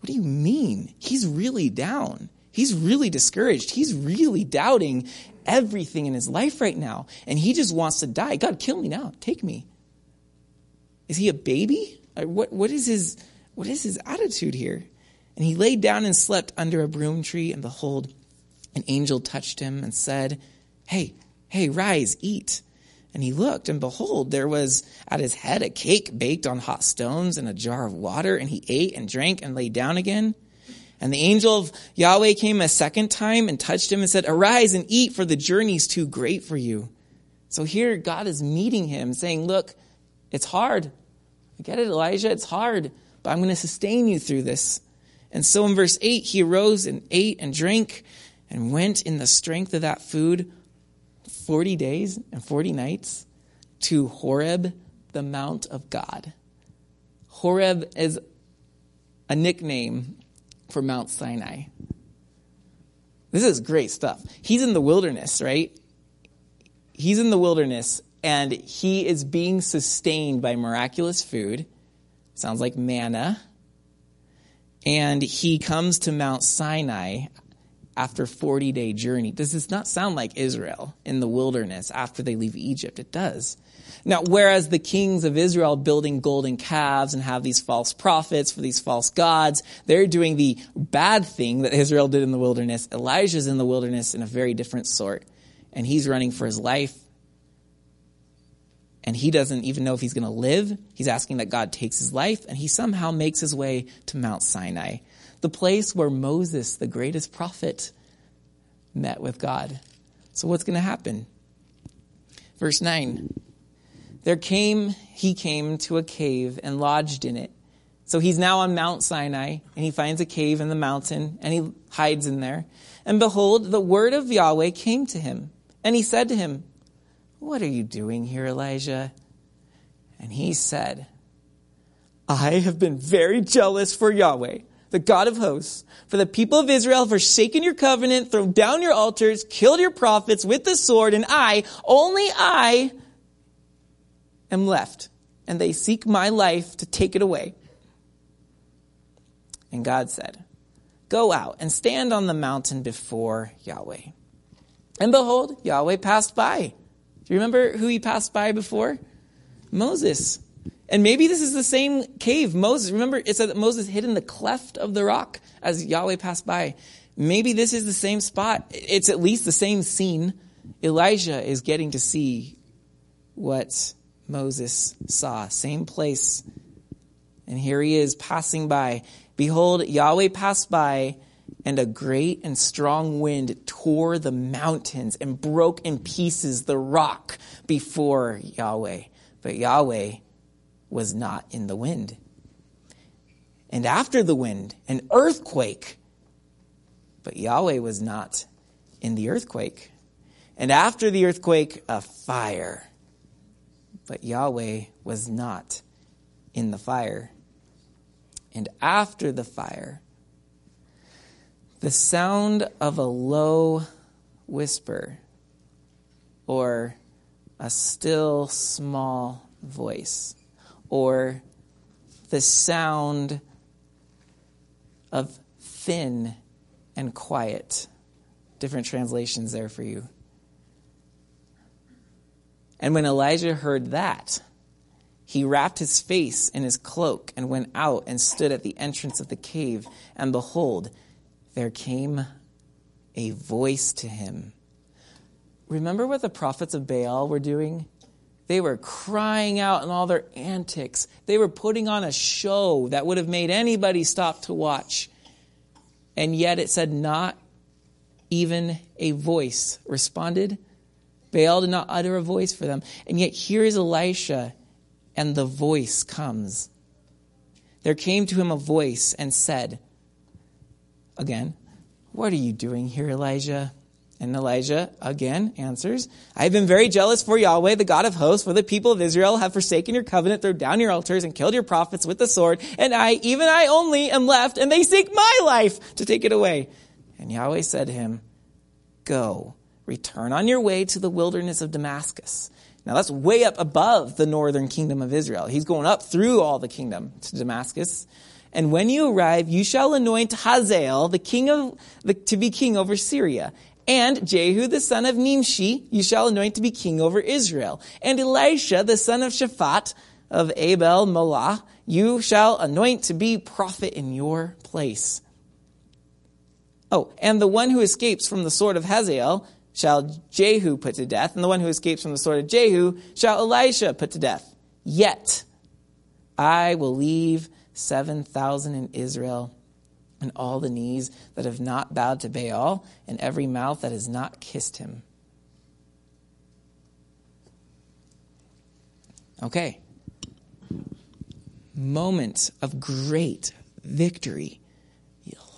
[0.00, 0.94] What do you mean?
[0.98, 2.30] He's really down.
[2.52, 3.70] He's really discouraged.
[3.70, 5.08] He's really doubting
[5.46, 7.06] everything in his life right now.
[7.26, 8.36] And he just wants to die.
[8.36, 9.12] God, kill me now.
[9.20, 9.66] Take me.
[11.08, 12.00] Is he a baby?
[12.16, 13.16] What, what, is his,
[13.54, 14.84] what is his attitude here?
[15.36, 18.12] And he laid down and slept under a broom tree, and behold,
[18.74, 20.40] an angel touched him and said,
[20.86, 21.14] Hey,
[21.48, 22.62] hey, rise, eat.
[23.12, 26.84] And he looked, and behold, there was at his head a cake baked on hot
[26.84, 30.34] stones and a jar of water, and he ate and drank and lay down again.
[31.00, 34.74] And the angel of Yahweh came a second time and touched him and said, Arise
[34.74, 36.90] and eat, for the journey's too great for you.
[37.48, 39.74] So here God is meeting him, saying, Look,
[40.30, 40.92] it's hard.
[41.58, 42.90] I get it, Elijah, it's hard,
[43.22, 44.80] but I'm going to sustain you through this.
[45.32, 48.04] And so in verse 8, he arose and ate and drank
[48.50, 50.52] and went in the strength of that food
[51.46, 53.26] 40 days and 40 nights
[53.80, 54.72] to Horeb,
[55.12, 56.32] the Mount of God.
[57.28, 58.18] Horeb is
[59.28, 60.16] a nickname
[60.72, 61.64] for Mount Sinai.
[63.30, 64.22] This is great stuff.
[64.42, 65.76] He's in the wilderness, right?
[66.92, 71.66] He's in the wilderness and he is being sustained by miraculous food.
[72.34, 73.40] Sounds like manna.
[74.84, 77.26] And he comes to Mount Sinai
[77.96, 79.30] after 40 day journey.
[79.30, 82.98] Does this not sound like Israel in the wilderness after they leave Egypt?
[82.98, 83.56] It does.
[84.04, 88.60] Now, whereas the kings of Israel building golden calves and have these false prophets for
[88.60, 92.88] these false gods, they're doing the bad thing that Israel did in the wilderness.
[92.92, 95.24] Elijah's in the wilderness in a very different sort.
[95.72, 96.96] And he's running for his life.
[99.04, 100.76] And he doesn't even know if he's going to live.
[100.94, 104.42] He's asking that God takes his life, and he somehow makes his way to Mount
[104.42, 104.98] Sinai,
[105.40, 107.92] the place where Moses, the greatest prophet,
[108.94, 109.80] met with God.
[110.32, 111.26] So, what's going to happen?
[112.58, 113.32] Verse 9
[114.24, 117.50] there came, he came to a cave and lodged in it.
[118.04, 121.54] So he's now on Mount Sinai, and he finds a cave in the mountain, and
[121.54, 122.66] he hides in there.
[123.06, 125.50] And behold, the word of Yahweh came to him.
[125.84, 126.64] And he said to him,
[127.38, 129.12] What are you doing here, Elijah?
[130.18, 131.06] And he said,
[132.28, 134.58] I have been very jealous for Yahweh,
[134.90, 138.82] the God of hosts, for the people of Israel have forsaken your covenant, thrown down
[138.82, 142.92] your altars, killed your prophets with the sword, and I, only I,
[144.50, 145.08] am left,
[145.46, 147.54] and they seek my life to take it away.
[149.72, 150.44] And God said,
[151.08, 154.12] Go out and stand on the mountain before Yahweh.
[155.00, 156.72] And behold, Yahweh passed by.
[157.24, 158.98] Do you remember who he passed by before?
[159.72, 160.38] Moses.
[160.88, 162.54] And maybe this is the same cave.
[162.54, 166.16] Moses, remember it said that Moses hid in the cleft of the rock as Yahweh
[166.16, 166.74] passed by.
[167.16, 168.66] Maybe this is the same spot.
[168.70, 170.34] It's at least the same scene.
[170.82, 172.56] Elijah is getting to see
[173.34, 173.94] what
[174.30, 175.48] Moses saw.
[175.48, 176.42] Same place.
[177.46, 179.02] And here he is passing by.
[179.36, 181.16] Behold, Yahweh passed by,
[181.64, 187.38] and a great and strong wind tore the mountains and broke in pieces the rock
[187.66, 189.02] before Yahweh.
[189.42, 190.12] But Yahweh
[190.88, 192.16] was not in the wind.
[193.70, 195.98] And after the wind, an earthquake.
[197.22, 198.46] but Yahweh was not
[199.00, 199.92] in the earthquake.
[200.56, 202.89] And after the earthquake, a fire,
[204.10, 205.82] but Yahweh was not
[206.52, 207.30] in the fire.
[208.52, 210.02] And after the fire,
[211.78, 213.84] the sound of a low
[214.48, 215.20] whisper
[216.48, 216.96] or
[217.60, 220.34] a still small voice
[220.88, 221.40] or
[222.30, 223.40] the sound
[225.12, 226.34] of thin
[226.96, 227.86] and quiet.
[228.58, 230.08] Different translations there for you.
[232.80, 234.40] And when Elijah heard that,
[235.24, 239.20] he wrapped his face in his cloak and went out and stood at the entrance
[239.20, 239.86] of the cave.
[240.16, 240.90] And behold,
[241.54, 242.26] there came
[243.14, 244.52] a voice to him.
[245.68, 247.86] Remember what the prophets of Baal were doing?
[248.48, 251.06] They were crying out in all their antics.
[251.26, 255.08] They were putting on a show that would have made anybody stop to watch.
[256.16, 257.38] And yet it said, not
[258.30, 260.58] even a voice responded.
[261.32, 262.82] Baal did not utter a voice for them.
[263.06, 264.54] And yet here is Elisha,
[265.16, 266.70] and the voice comes.
[267.82, 269.78] There came to him a voice and said,
[271.16, 271.54] again,
[272.12, 273.72] What are you doing here, Elijah?
[274.22, 278.44] And Elijah again answers, I have been very jealous for Yahweh, the God of hosts,
[278.44, 281.54] for the people of Israel have forsaken your covenant, thrown down your altars, and killed
[281.54, 282.60] your prophets with the sword.
[282.78, 286.32] And I, even I only, am left, and they seek my life to take it
[286.32, 286.68] away.
[287.18, 288.20] And Yahweh said to him,
[289.04, 289.54] Go,
[289.90, 292.48] return on your way to the wilderness of Damascus.
[292.86, 295.46] Now that's way up above the northern kingdom of Israel.
[295.46, 298.06] He's going up through all the kingdom to Damascus.
[298.52, 302.76] And when you arrive, you shall anoint Hazael, the king of, the, to be king
[302.76, 303.52] over Syria.
[303.88, 307.82] And Jehu, the son of Nimshi, you shall anoint to be king over Israel.
[308.00, 309.94] And Elisha, the son of Shaphat,
[310.30, 315.20] of Abel Meholah, you shall anoint to be prophet in your place.
[316.92, 321.06] Oh, and the one who escapes from the sword of Hazael shall Jehu put to
[321.06, 324.18] death, and the one who escapes from the sword of Jehu shall Elisha put to
[324.18, 324.54] death.
[324.84, 325.44] Yet
[326.36, 329.54] I will leave 7,000 in Israel
[330.20, 334.06] and all the knees that have not bowed to Baal, and every mouth that has
[334.06, 335.02] not kissed him.
[339.42, 339.80] Okay.
[341.74, 343.52] Moment of great
[343.82, 344.60] victory.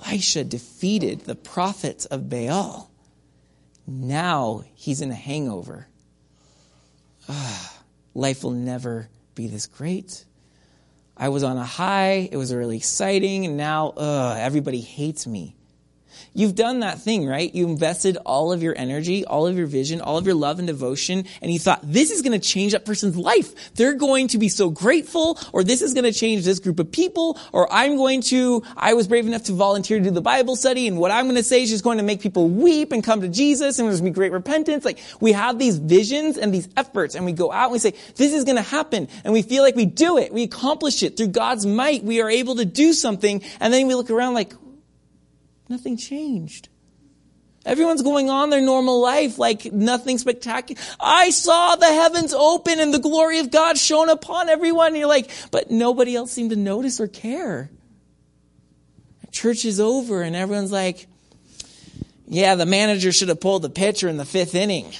[0.06, 2.91] Elisha defeated the prophets of Baal.
[3.86, 5.88] Now he's in a hangover.
[7.28, 7.78] Ah,
[8.14, 10.24] life will never be this great.
[11.16, 15.56] I was on a high, it was really exciting, and now ugh, everybody hates me.
[16.34, 17.54] You've done that thing, right?
[17.54, 20.66] You invested all of your energy, all of your vision, all of your love and
[20.66, 23.74] devotion, and you thought, this is going to change that person's life.
[23.74, 26.90] They're going to be so grateful, or this is going to change this group of
[26.90, 30.56] people, or I'm going to, I was brave enough to volunteer to do the Bible
[30.56, 33.04] study, and what I'm going to say is just going to make people weep and
[33.04, 34.86] come to Jesus, and there's going to be great repentance.
[34.86, 37.94] Like, we have these visions and these efforts, and we go out and we say,
[38.16, 40.32] this is going to happen, and we feel like we do it.
[40.32, 42.04] We accomplish it through God's might.
[42.04, 44.54] We are able to do something, and then we look around like,
[45.72, 46.68] Nothing changed.
[47.64, 50.78] Everyone's going on their normal life like nothing spectacular.
[51.00, 54.88] I saw the heavens open and the glory of God shone upon everyone.
[54.88, 57.70] And you're like, but nobody else seemed to notice or care.
[59.30, 61.06] Church is over and everyone's like,
[62.26, 64.92] yeah, the manager should have pulled the pitcher in the fifth inning.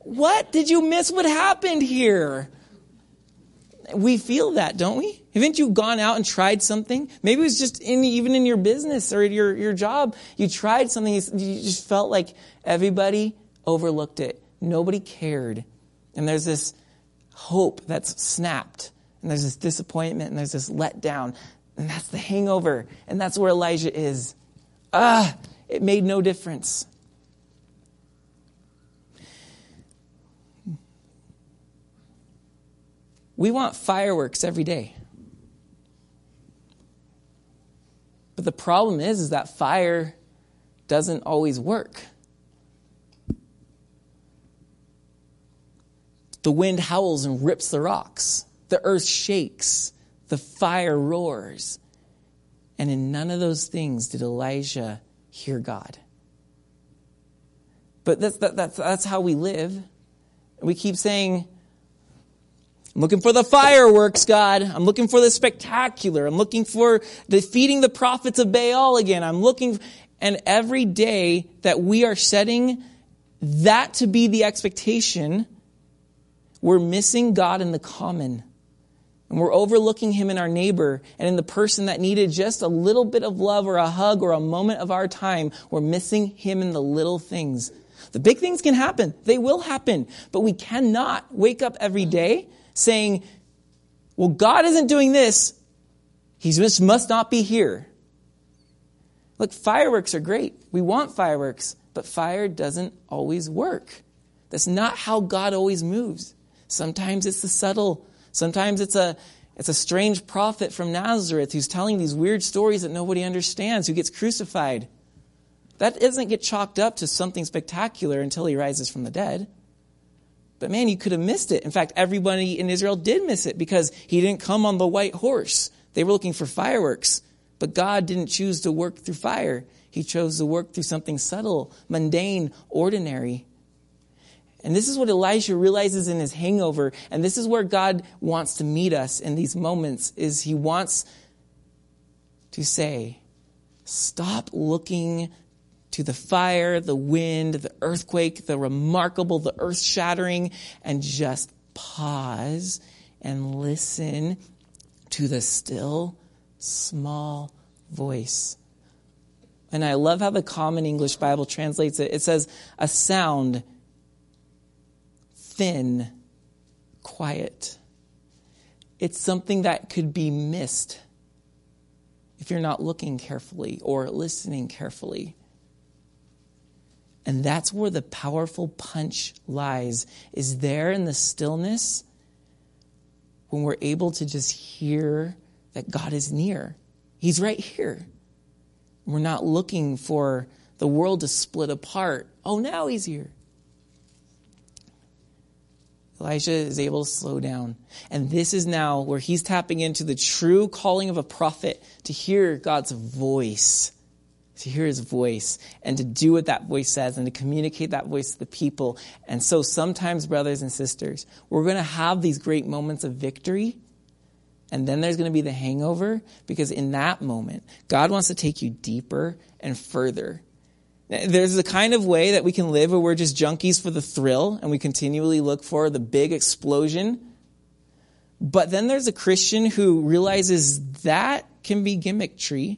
[0.00, 0.52] What?
[0.52, 2.50] Did you miss what happened here?
[3.94, 5.22] We feel that, don't we?
[5.34, 7.10] Haven't you gone out and tried something?
[7.22, 10.16] Maybe it was just in, even in your business or your, your job.
[10.36, 14.42] You tried something, you just felt like everybody overlooked it.
[14.60, 15.64] Nobody cared.
[16.14, 16.74] And there's this
[17.34, 18.90] hope that's snapped.
[19.22, 21.36] And there's this disappointment and there's this letdown.
[21.76, 22.86] And that's the hangover.
[23.06, 24.34] And that's where Elijah is.
[24.92, 25.36] Ah,
[25.68, 26.86] it made no difference.
[33.38, 34.96] We want fireworks every day.
[38.34, 40.16] But the problem is, is that fire
[40.88, 42.02] doesn't always work.
[46.42, 48.44] The wind howls and rips the rocks.
[48.70, 49.92] The earth shakes.
[50.26, 51.78] The fire roars.
[52.76, 55.96] And in none of those things did Elijah hear God.
[58.02, 59.80] But that's, that, that's, that's how we live.
[60.60, 61.46] We keep saying,
[62.98, 64.60] I'm looking for the fireworks, God.
[64.60, 66.26] I'm looking for the spectacular.
[66.26, 69.22] I'm looking for defeating the prophets of Baal again.
[69.22, 69.78] I'm looking,
[70.20, 72.82] and every day that we are setting
[73.40, 75.46] that to be the expectation,
[76.60, 78.42] we're missing God in the common.
[79.30, 82.68] And we're overlooking him in our neighbor and in the person that needed just a
[82.68, 85.52] little bit of love or a hug or a moment of our time.
[85.70, 87.70] We're missing him in the little things.
[88.10, 89.14] The big things can happen.
[89.22, 90.08] They will happen.
[90.32, 92.48] But we cannot wake up every day
[92.78, 93.24] saying,
[94.16, 95.54] well, God isn't doing this.
[96.38, 97.86] He just must not be here.
[99.38, 100.54] Look, fireworks are great.
[100.72, 104.02] We want fireworks, but fire doesn't always work.
[104.50, 106.34] That's not how God always moves.
[106.66, 108.06] Sometimes it's the subtle
[108.38, 109.16] Sometimes it's a,
[109.56, 113.94] it's a strange prophet from Nazareth who's telling these weird stories that nobody understands, who
[113.94, 114.86] gets crucified.
[115.78, 119.48] That doesn't get chalked up to something spectacular until he rises from the dead.
[120.58, 121.62] But man, you could have missed it.
[121.62, 125.14] In fact, everybody in Israel did miss it because he didn't come on the white
[125.14, 125.70] horse.
[125.94, 127.22] They were looking for fireworks.
[127.58, 129.64] But God didn't choose to work through fire.
[129.90, 133.46] He chose to work through something subtle, mundane, ordinary.
[134.64, 136.92] And this is what Elisha realizes in his hangover.
[137.10, 141.04] And this is where God wants to meet us in these moments is he wants
[142.52, 143.20] to say,
[143.84, 145.30] stop looking
[145.98, 152.80] to the fire, the wind, the earthquake, the remarkable, the earth shattering, and just pause
[153.20, 154.36] and listen
[155.10, 156.16] to the still,
[156.60, 157.50] small
[157.90, 158.56] voice.
[159.72, 162.14] And I love how the Common English Bible translates it.
[162.14, 162.46] It says,
[162.78, 163.64] a sound
[165.34, 166.12] thin,
[167.02, 167.76] quiet.
[169.00, 171.00] It's something that could be missed
[172.38, 175.34] if you're not looking carefully or listening carefully.
[177.28, 182.02] And that's where the powerful punch lies, is there in the stillness
[183.50, 185.36] when we're able to just hear
[185.74, 186.74] that God is near.
[187.18, 188.06] He's right here.
[189.04, 190.48] We're not looking for
[190.78, 192.30] the world to split apart.
[192.46, 193.30] Oh, now he's here.
[196.18, 197.76] Elijah is able to slow down.
[198.10, 202.12] And this is now where he's tapping into the true calling of a prophet to
[202.14, 203.92] hear God's voice,
[204.58, 208.06] to hear his voice, and to do what that voice says, and to communicate that
[208.06, 208.98] voice to the people.
[209.26, 213.76] And so sometimes, brothers and sisters, we're going to have these great moments of victory.
[214.70, 218.34] And then there's going to be the hangover because in that moment, God wants to
[218.34, 220.42] take you deeper and further
[221.08, 224.02] there's the kind of way that we can live where we're just junkies for the
[224.02, 227.32] thrill and we continually look for the big explosion.
[228.40, 232.76] But then there's a Christian who realizes that can be gimmickry,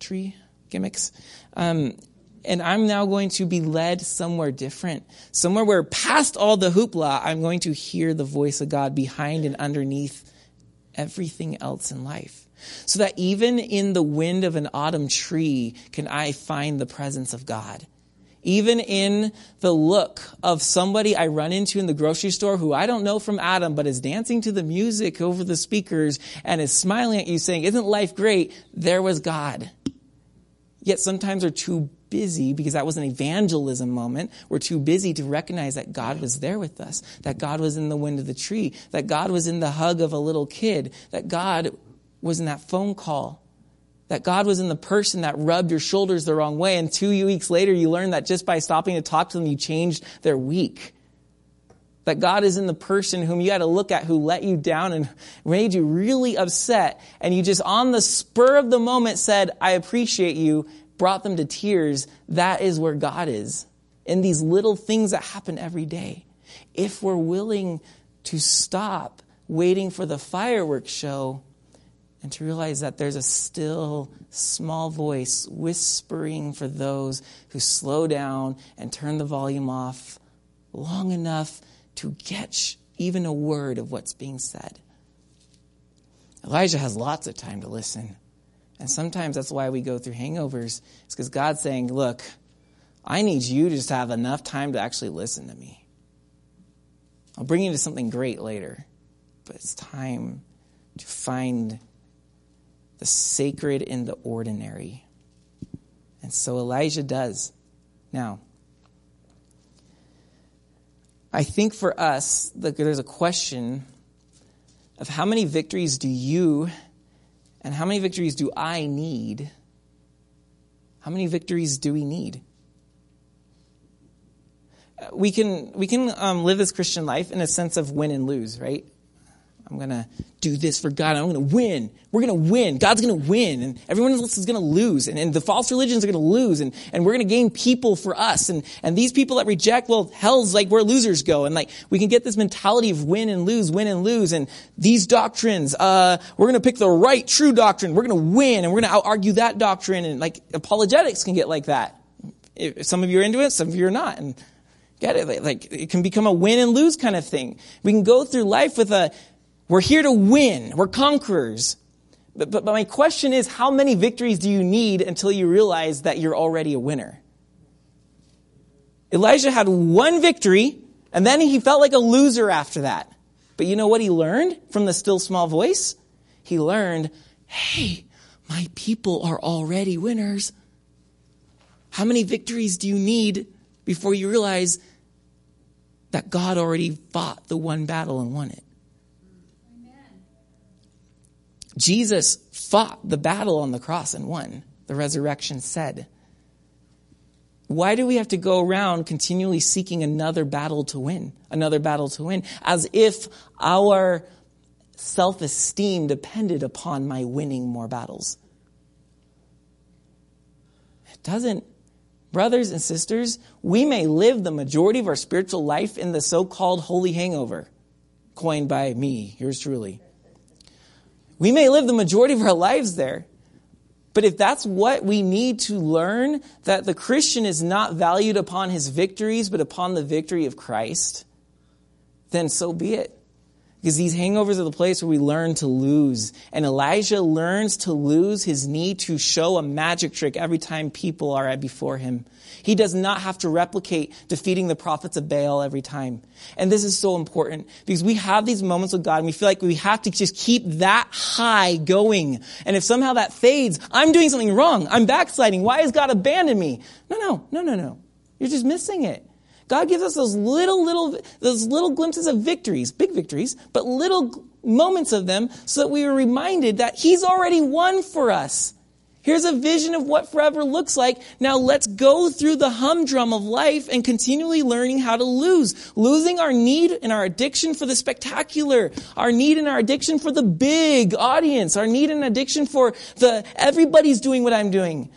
[0.00, 0.34] gimmickry,
[0.70, 1.12] gimmicks.
[1.56, 1.96] Um,
[2.44, 7.20] and I'm now going to be led somewhere different, somewhere where past all the hoopla,
[7.22, 10.32] I'm going to hear the voice of God behind and underneath
[10.94, 12.46] everything else in life.
[12.86, 17.32] So that even in the wind of an autumn tree can I find the presence
[17.32, 17.86] of God.
[18.42, 22.86] Even in the look of somebody I run into in the grocery store who I
[22.86, 26.72] don't know from Adam, but is dancing to the music over the speakers and is
[26.72, 28.54] smiling at you saying, isn't life great?
[28.72, 29.70] There was God.
[30.90, 34.32] Yet sometimes we're too busy because that was an evangelism moment.
[34.48, 37.90] We're too busy to recognize that God was there with us, that God was in
[37.90, 40.92] the wind of the tree, that God was in the hug of a little kid,
[41.12, 41.70] that God
[42.20, 43.40] was in that phone call.
[44.08, 46.76] That God was in the person that rubbed your shoulders the wrong way.
[46.76, 49.56] And two weeks later, you learned that just by stopping to talk to them, you
[49.56, 50.92] changed their week.
[52.04, 54.56] That God is in the person whom you had to look at who let you
[54.56, 55.08] down and
[55.44, 57.00] made you really upset.
[57.20, 61.36] And you just on the spur of the moment said, I appreciate you, brought them
[61.36, 62.06] to tears.
[62.30, 63.66] That is where God is.
[64.06, 66.24] In these little things that happen every day.
[66.74, 67.80] If we're willing
[68.24, 71.42] to stop waiting for the fireworks show
[72.22, 78.56] and to realize that there's a still small voice whispering for those who slow down
[78.78, 80.18] and turn the volume off
[80.72, 81.60] long enough
[82.00, 84.78] to catch even a word of what's being said.
[86.42, 88.16] Elijah has lots of time to listen.
[88.78, 90.80] And sometimes that's why we go through hangovers.
[91.04, 92.22] It's because God's saying, look,
[93.04, 95.84] I need you to just have enough time to actually listen to me.
[97.36, 98.86] I'll bring you to something great later,
[99.44, 100.40] but it's time
[100.96, 101.78] to find
[102.96, 105.06] the sacred in the ordinary.
[106.22, 107.52] And so Elijah does.
[108.10, 108.40] Now,
[111.32, 113.84] I think for us, there's a question
[114.98, 116.68] of how many victories do you
[117.62, 119.50] and how many victories do I need?
[121.00, 122.42] How many victories do we need?
[125.12, 128.26] We can, we can um, live this Christian life in a sense of win and
[128.26, 128.84] lose, right?
[129.70, 130.06] I'm going to
[130.40, 131.16] do this for God.
[131.16, 131.90] I'm going to win.
[132.10, 132.78] We're going to win.
[132.78, 133.62] God's going to win.
[133.62, 135.06] And everyone else is going to lose.
[135.06, 136.60] And, and the false religions are going to lose.
[136.60, 138.48] And, and we're going to gain people for us.
[138.48, 141.44] And, and these people that reject, well, hell's like where losers go.
[141.44, 144.32] And like, we can get this mentality of win and lose, win and lose.
[144.32, 147.94] And these doctrines, uh, we're going to pick the right, true doctrine.
[147.94, 148.64] We're going to win.
[148.64, 150.04] And we're going to out argue that doctrine.
[150.04, 151.96] And like, apologetics can get like that.
[152.56, 154.18] If some of you are into it, some of you are not.
[154.18, 154.34] And
[154.98, 155.42] get it?
[155.42, 157.58] Like, it can become a win and lose kind of thing.
[157.82, 159.12] We can go through life with a,
[159.70, 160.72] we're here to win.
[160.74, 161.76] We're conquerors.
[162.34, 166.02] But, but, but, my question is, how many victories do you need until you realize
[166.02, 167.22] that you're already a winner?
[169.12, 170.80] Elijah had one victory,
[171.12, 173.12] and then he felt like a loser after that.
[173.56, 175.94] But you know what he learned from the still small voice?
[176.42, 177.12] He learned,
[177.46, 178.06] hey,
[178.48, 180.52] my people are already winners.
[181.90, 183.46] How many victories do you need
[183.84, 184.80] before you realize
[186.10, 188.64] that God already fought the one battle and won it?
[191.76, 196.06] Jesus fought the battle on the cross and won, the resurrection said.
[197.68, 201.32] Why do we have to go around continually seeking another battle to win?
[201.50, 202.42] Another battle to win?
[202.62, 203.28] As if
[203.60, 204.24] our
[204.96, 208.38] self esteem depended upon my winning more battles.
[211.12, 211.64] It doesn't.
[212.32, 216.44] Brothers and sisters, we may live the majority of our spiritual life in the so
[216.44, 217.68] called holy hangover,
[218.34, 220.00] coined by me, yours truly.
[221.40, 223.26] We may live the majority of our lives there.
[224.12, 228.70] But if that's what we need to learn, that the Christian is not valued upon
[228.70, 231.24] his victories, but upon the victory of Christ,
[232.30, 233.19] then so be it.
[233.80, 236.34] Because these hangovers are the place where we learn to lose.
[236.52, 241.32] And Elijah learns to lose his need to show a magic trick every time people
[241.32, 242.26] are before him.
[242.62, 246.20] He does not have to replicate defeating the prophets of Baal every time.
[246.58, 249.48] And this is so important because we have these moments with God and we feel
[249.48, 252.40] like we have to just keep that high going.
[252.66, 254.88] And if somehow that fades, I'm doing something wrong.
[254.88, 255.62] I'm backsliding.
[255.62, 256.82] Why has God abandoned me?
[257.08, 257.98] No, no, no, no, no.
[258.38, 259.26] You're just missing it.
[259.70, 264.44] God gives us those little, little, those little glimpses of victories, big victories, but little
[264.64, 268.74] moments of them so that we are reminded that He's already won for us.
[269.22, 271.18] Here's a vision of what forever looks like.
[271.38, 275.92] Now let's go through the humdrum of life and continually learning how to lose.
[275.94, 280.32] Losing our need and our addiction for the spectacular, our need and our addiction for
[280.32, 285.10] the big audience, our need and addiction for the everybody's doing what I'm doing.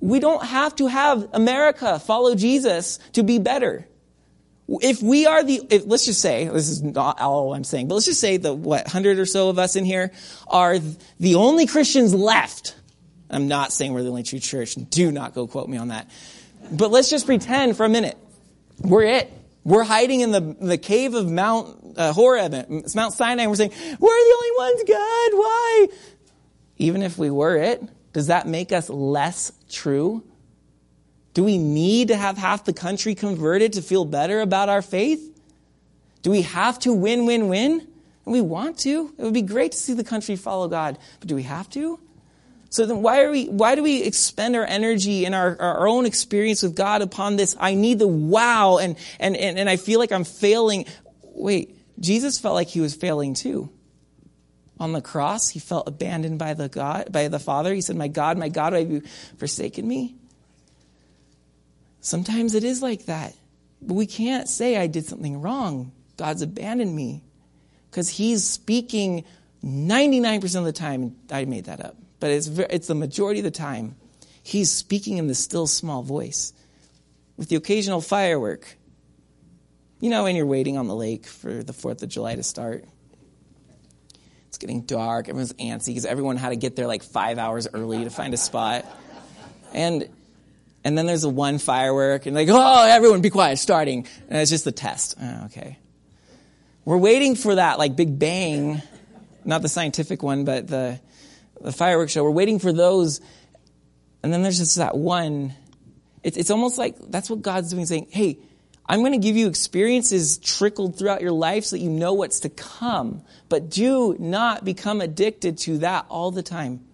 [0.00, 3.86] We don't have to have America follow Jesus to be better.
[4.68, 7.94] If we are the, if, let's just say, this is not all I'm saying, but
[7.94, 10.12] let's just say the, what, hundred or so of us in here
[10.48, 10.78] are
[11.20, 12.74] the only Christians left.
[13.30, 14.74] I'm not saying we're the only true church.
[14.74, 16.10] Do not go quote me on that.
[16.70, 18.18] But let's just pretend for a minute.
[18.80, 19.32] We're it.
[19.64, 23.56] We're hiding in the, the cave of Mount uh, Horeb, it's Mount Sinai, and we're
[23.56, 25.88] saying, we're the only ones, God, why?
[26.78, 27.82] Even if we were it,
[28.16, 30.24] does that make us less true?
[31.34, 35.38] Do we need to have half the country converted to feel better about our faith?
[36.22, 37.72] Do we have to win, win, win?
[37.72, 39.12] And we want to.
[39.18, 42.00] It would be great to see the country follow God, but do we have to?
[42.70, 46.06] So then why are we, why do we expend our energy and our, our own
[46.06, 47.54] experience with God upon this?
[47.60, 50.86] I need the wow and, and, and, and I feel like I'm failing.
[51.22, 53.68] Wait, Jesus felt like he was failing too.
[54.78, 57.72] On the cross, he felt abandoned by the God, by the Father.
[57.72, 59.02] He said, My God, my God, why have you
[59.38, 60.16] forsaken me?
[62.00, 63.34] Sometimes it is like that.
[63.80, 65.92] But we can't say I did something wrong.
[66.16, 67.22] God's abandoned me.
[67.90, 69.24] Because he's speaking
[69.64, 71.16] 99% of the time.
[71.30, 71.96] I made that up.
[72.20, 73.96] But it's, it's the majority of the time.
[74.42, 76.52] He's speaking in the still small voice
[77.36, 78.76] with the occasional firework.
[80.00, 82.84] You know, when you're waiting on the lake for the 4th of July to start.
[84.56, 85.28] It's getting dark.
[85.28, 88.38] Everyone's antsy because everyone had to get there like five hours early to find a
[88.38, 88.86] spot.
[89.74, 90.08] And
[90.82, 94.06] and then there's a one firework, and like, oh, everyone be quiet, starting.
[94.30, 95.16] And it's just the test.
[95.20, 95.76] Oh, okay.
[96.86, 98.80] We're waiting for that like big bang,
[99.44, 101.00] not the scientific one, but the,
[101.60, 102.24] the fireworks show.
[102.24, 103.20] We're waiting for those.
[104.22, 105.52] And then there's just that one.
[106.22, 108.38] It's, it's almost like that's what God's doing, saying, hey,
[108.88, 112.40] I'm going to give you experiences trickled throughout your life so that you know what's
[112.40, 113.22] to come.
[113.48, 116.84] But do not become addicted to that all the time.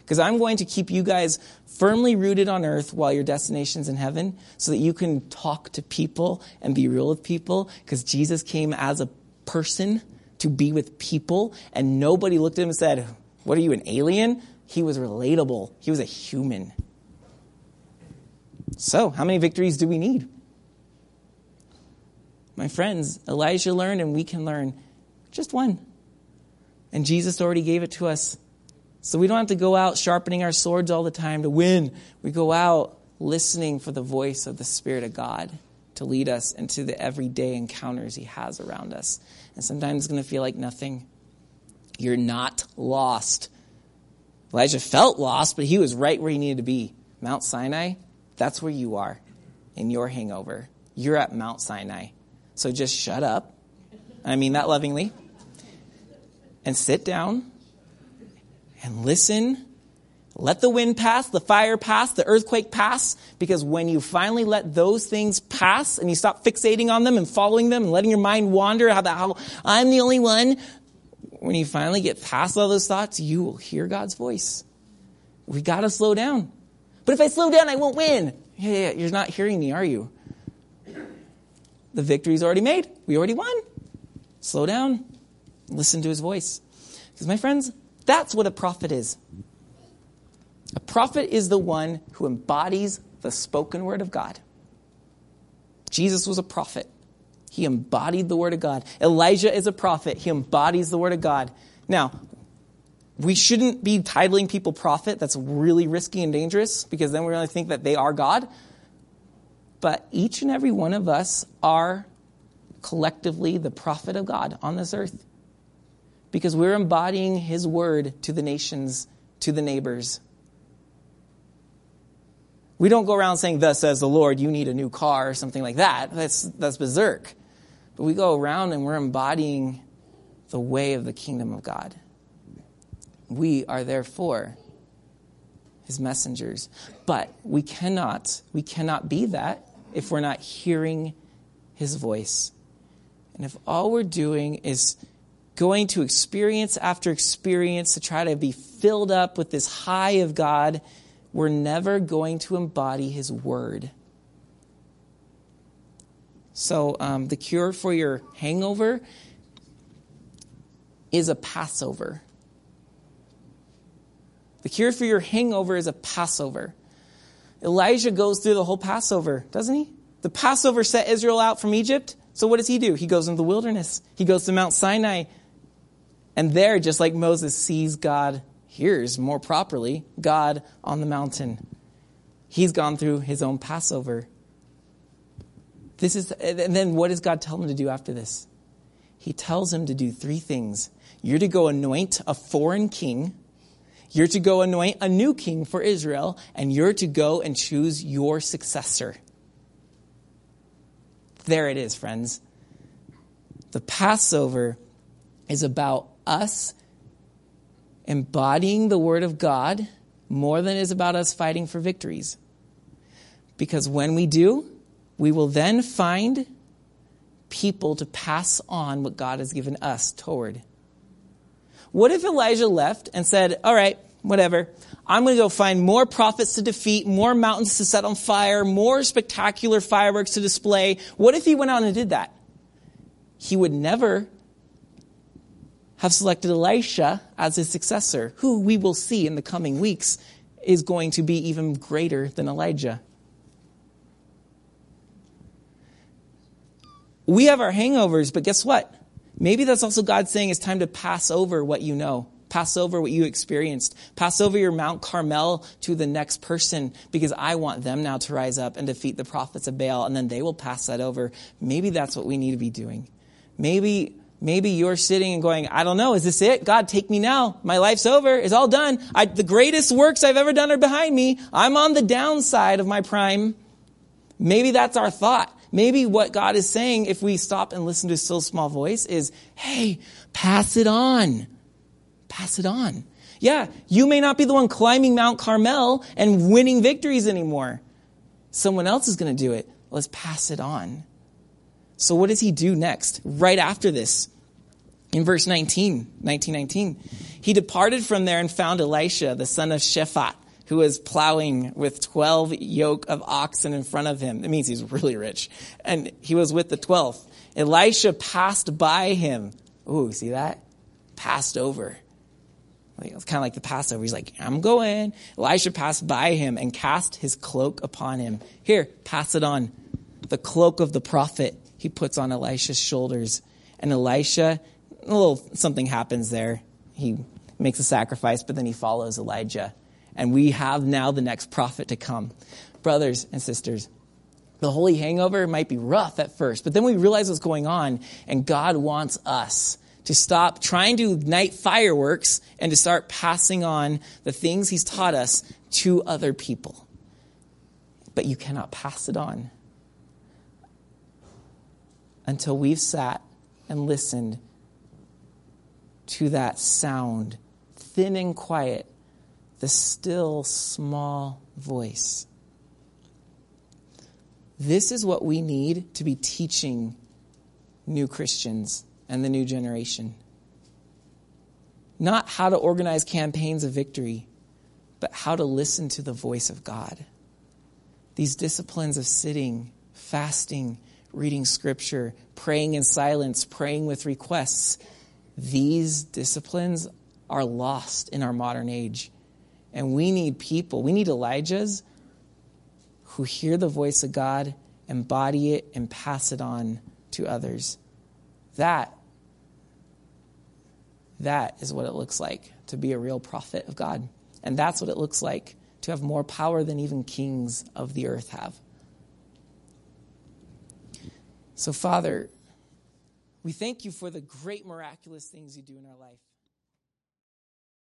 [0.00, 3.96] Because I'm going to keep you guys firmly rooted on earth while your destination's in
[3.96, 7.70] heaven so that you can talk to people and be real with people.
[7.84, 9.06] Because Jesus came as a
[9.44, 10.02] person
[10.38, 13.06] to be with people and nobody looked at him and said,
[13.44, 14.42] What are you, an alien?
[14.66, 16.72] He was relatable, he was a human.
[18.76, 20.28] So, how many victories do we need?
[22.58, 24.74] My friends, Elijah learned and we can learn
[25.30, 25.78] just one.
[26.90, 28.36] And Jesus already gave it to us.
[29.00, 31.94] So we don't have to go out sharpening our swords all the time to win.
[32.20, 35.56] We go out listening for the voice of the Spirit of God
[35.94, 39.20] to lead us into the everyday encounters He has around us.
[39.54, 41.06] And sometimes it's going to feel like nothing.
[41.96, 43.50] You're not lost.
[44.52, 46.92] Elijah felt lost, but he was right where he needed to be.
[47.20, 47.94] Mount Sinai,
[48.36, 49.20] that's where you are
[49.76, 50.68] in your hangover.
[50.96, 52.08] You're at Mount Sinai.
[52.58, 53.54] So just shut up.
[54.24, 55.12] I mean that lovingly.
[56.64, 57.52] And sit down
[58.82, 59.64] and listen.
[60.34, 64.74] Let the wind pass, the fire pass, the earthquake pass, because when you finally let
[64.74, 68.20] those things pass and you stop fixating on them and following them and letting your
[68.20, 70.56] mind wander how, how I'm the only one,
[71.38, 74.64] when you finally get past all those thoughts, you will hear God's voice.
[75.46, 76.50] We got to slow down.
[77.04, 78.36] But if I slow down, I won't win.
[78.56, 80.10] Yeah, yeah, you're not hearing me, are you?
[81.98, 82.88] The victory's already made.
[83.08, 83.52] We already won.
[84.40, 85.04] Slow down.
[85.68, 86.60] Listen to his voice.
[87.12, 87.72] Because, my friends,
[88.06, 89.16] that's what a prophet is.
[90.76, 94.38] A prophet is the one who embodies the spoken word of God.
[95.90, 96.88] Jesus was a prophet.
[97.50, 98.84] He embodied the word of God.
[99.00, 100.18] Elijah is a prophet.
[100.18, 101.50] He embodies the word of God.
[101.88, 102.12] Now,
[103.18, 105.18] we shouldn't be titling people prophet.
[105.18, 108.46] That's really risky and dangerous because then we're going to think that they are God.
[109.80, 112.06] But each and every one of us are
[112.82, 115.24] collectively the prophet of God on this earth
[116.30, 119.06] because we're embodying his word to the nations,
[119.40, 120.20] to the neighbors.
[122.78, 125.34] We don't go around saying, Thus says the Lord, you need a new car or
[125.34, 126.14] something like that.
[126.14, 127.32] That's, that's berserk.
[127.96, 129.82] But we go around and we're embodying
[130.50, 131.94] the way of the kingdom of God.
[133.28, 134.56] We are therefore
[135.84, 136.68] his messengers.
[137.06, 141.14] But we cannot, we cannot be that if we're not hearing
[141.74, 142.52] his voice.
[143.34, 144.96] And if all we're doing is
[145.54, 150.34] going to experience after experience to try to be filled up with this high of
[150.34, 150.80] God,
[151.32, 153.90] we're never going to embody his word.
[156.52, 159.00] So, um, the cure for your hangover
[161.12, 162.22] is a Passover.
[164.62, 166.74] The cure for your hangover is a Passover.
[167.62, 169.90] Elijah goes through the whole Passover, doesn't he?
[170.22, 172.16] The Passover set Israel out from Egypt.
[172.32, 172.94] So what does he do?
[172.94, 174.00] He goes into the wilderness.
[174.14, 175.24] He goes to Mount Sinai.
[176.36, 181.66] And there, just like Moses sees God, hears more properly God on the mountain.
[182.48, 184.28] He's gone through his own Passover.
[185.98, 188.46] This is, and then what does God tell him to do after this?
[189.18, 190.90] He tells him to do three things.
[191.22, 193.34] You're to go anoint a foreign king.
[194.10, 198.02] You're to go anoint a new king for Israel, and you're to go and choose
[198.02, 199.16] your successor.
[201.44, 202.40] There it is, friends.
[203.72, 204.78] The Passover
[205.48, 206.74] is about us
[208.06, 209.86] embodying the Word of God
[210.28, 212.36] more than it is about us fighting for victories.
[213.56, 214.66] Because when we do,
[215.18, 216.46] we will then find
[217.48, 220.62] people to pass on what God has given us toward.
[221.92, 224.68] What if Elijah left and said, All right, whatever,
[225.06, 228.64] I'm going to go find more prophets to defeat, more mountains to set on fire,
[228.64, 230.98] more spectacular fireworks to display?
[231.16, 232.32] What if he went out and did that?
[233.38, 234.26] He would never
[235.98, 240.18] have selected Elisha as his successor, who we will see in the coming weeks
[240.64, 243.00] is going to be even greater than Elijah.
[247.26, 248.92] We have our hangovers, but guess what?
[249.38, 252.28] Maybe that's also God saying it's time to pass over what you know.
[252.48, 253.94] Pass over what you experienced.
[254.16, 258.34] Pass over your Mount Carmel to the next person because I want them now to
[258.34, 261.30] rise up and defeat the prophets of Baal and then they will pass that over.
[261.60, 263.08] Maybe that's what we need to be doing.
[263.58, 266.64] Maybe Maybe you're sitting and going, I don't know, is this it?
[266.64, 267.58] God, take me now.
[267.64, 268.36] My life's over.
[268.36, 269.02] It's all done.
[269.12, 271.40] I, the greatest works I've ever done are behind me.
[271.52, 273.56] I'm on the downside of my prime.
[274.38, 275.52] Maybe that's our thought.
[275.70, 279.06] Maybe what God is saying, if we stop and listen to a still small voice,
[279.06, 279.98] is, hey,
[280.32, 281.46] pass it on.
[282.28, 283.04] Pass it on.
[283.40, 287.80] Yeah, you may not be the one climbing Mount Carmel and winning victories anymore.
[288.50, 289.68] Someone else is going to do it.
[289.90, 291.04] Let's pass it on.
[291.96, 293.20] So what does he do next?
[293.24, 294.28] Right after this,
[295.12, 296.96] in verse 19, 1919,
[297.40, 300.34] he departed from there and found Elisha, the son of Shaphat,
[300.68, 304.44] who was plowing with 12 yoke of oxen in front of him.
[304.44, 305.50] It means he's really rich.
[305.84, 307.24] And he was with the 12th.
[307.56, 309.52] Elisha passed by him.
[309.88, 310.62] Ooh, see that?
[311.16, 311.98] Passed over.
[313.00, 314.02] It's kind of like the Passover.
[314.02, 315.12] He's like, I'm going.
[315.36, 318.40] Elisha passed by him and cast his cloak upon him.
[318.62, 319.72] Here, pass it on.
[320.28, 323.40] The cloak of the prophet he puts on Elisha's shoulders.
[323.78, 324.60] And Elisha,
[325.02, 326.60] a little something happens there.
[326.92, 327.18] he
[327.58, 329.74] makes a sacrifice, but then he follows Elijah.
[330.18, 332.32] And we have now the next prophet to come.
[332.82, 333.88] Brothers and sisters,
[334.58, 338.00] the holy hangover might be rough at first, but then we realize what's going on,
[338.26, 344.00] and God wants us to stop trying to ignite fireworks and to start passing on
[344.24, 346.88] the things He's taught us to other people.
[348.16, 349.52] But you cannot pass it on
[352.26, 353.22] until we've sat
[353.68, 354.38] and listened
[356.06, 357.38] to that sound,
[357.76, 358.86] thin and quiet,
[359.60, 362.26] the still small voice.
[364.58, 366.96] This is what we need to be teaching
[367.86, 370.14] new Christians and the new generation.
[371.98, 374.26] Not how to organize campaigns of victory,
[375.00, 377.04] but how to listen to the voice of God.
[378.14, 380.78] These disciplines of sitting, fasting,
[381.12, 384.78] reading scripture, praying in silence, praying with requests,
[385.36, 386.88] these disciplines
[387.30, 389.10] are lost in our modern age.
[389.72, 391.82] And we need people, we need Elijahs
[393.04, 394.54] who hear the voice of God,
[394.88, 396.80] embody it, and pass it on
[397.12, 397.78] to others.
[398.56, 398.96] That,
[401.20, 404.08] that is what it looks like to be a real prophet of God.
[404.42, 408.08] And that's what it looks like to have more power than even kings of the
[408.08, 408.54] earth have.
[411.54, 412.30] So, Father,
[413.42, 416.18] we thank you for the great miraculous things you do in our life.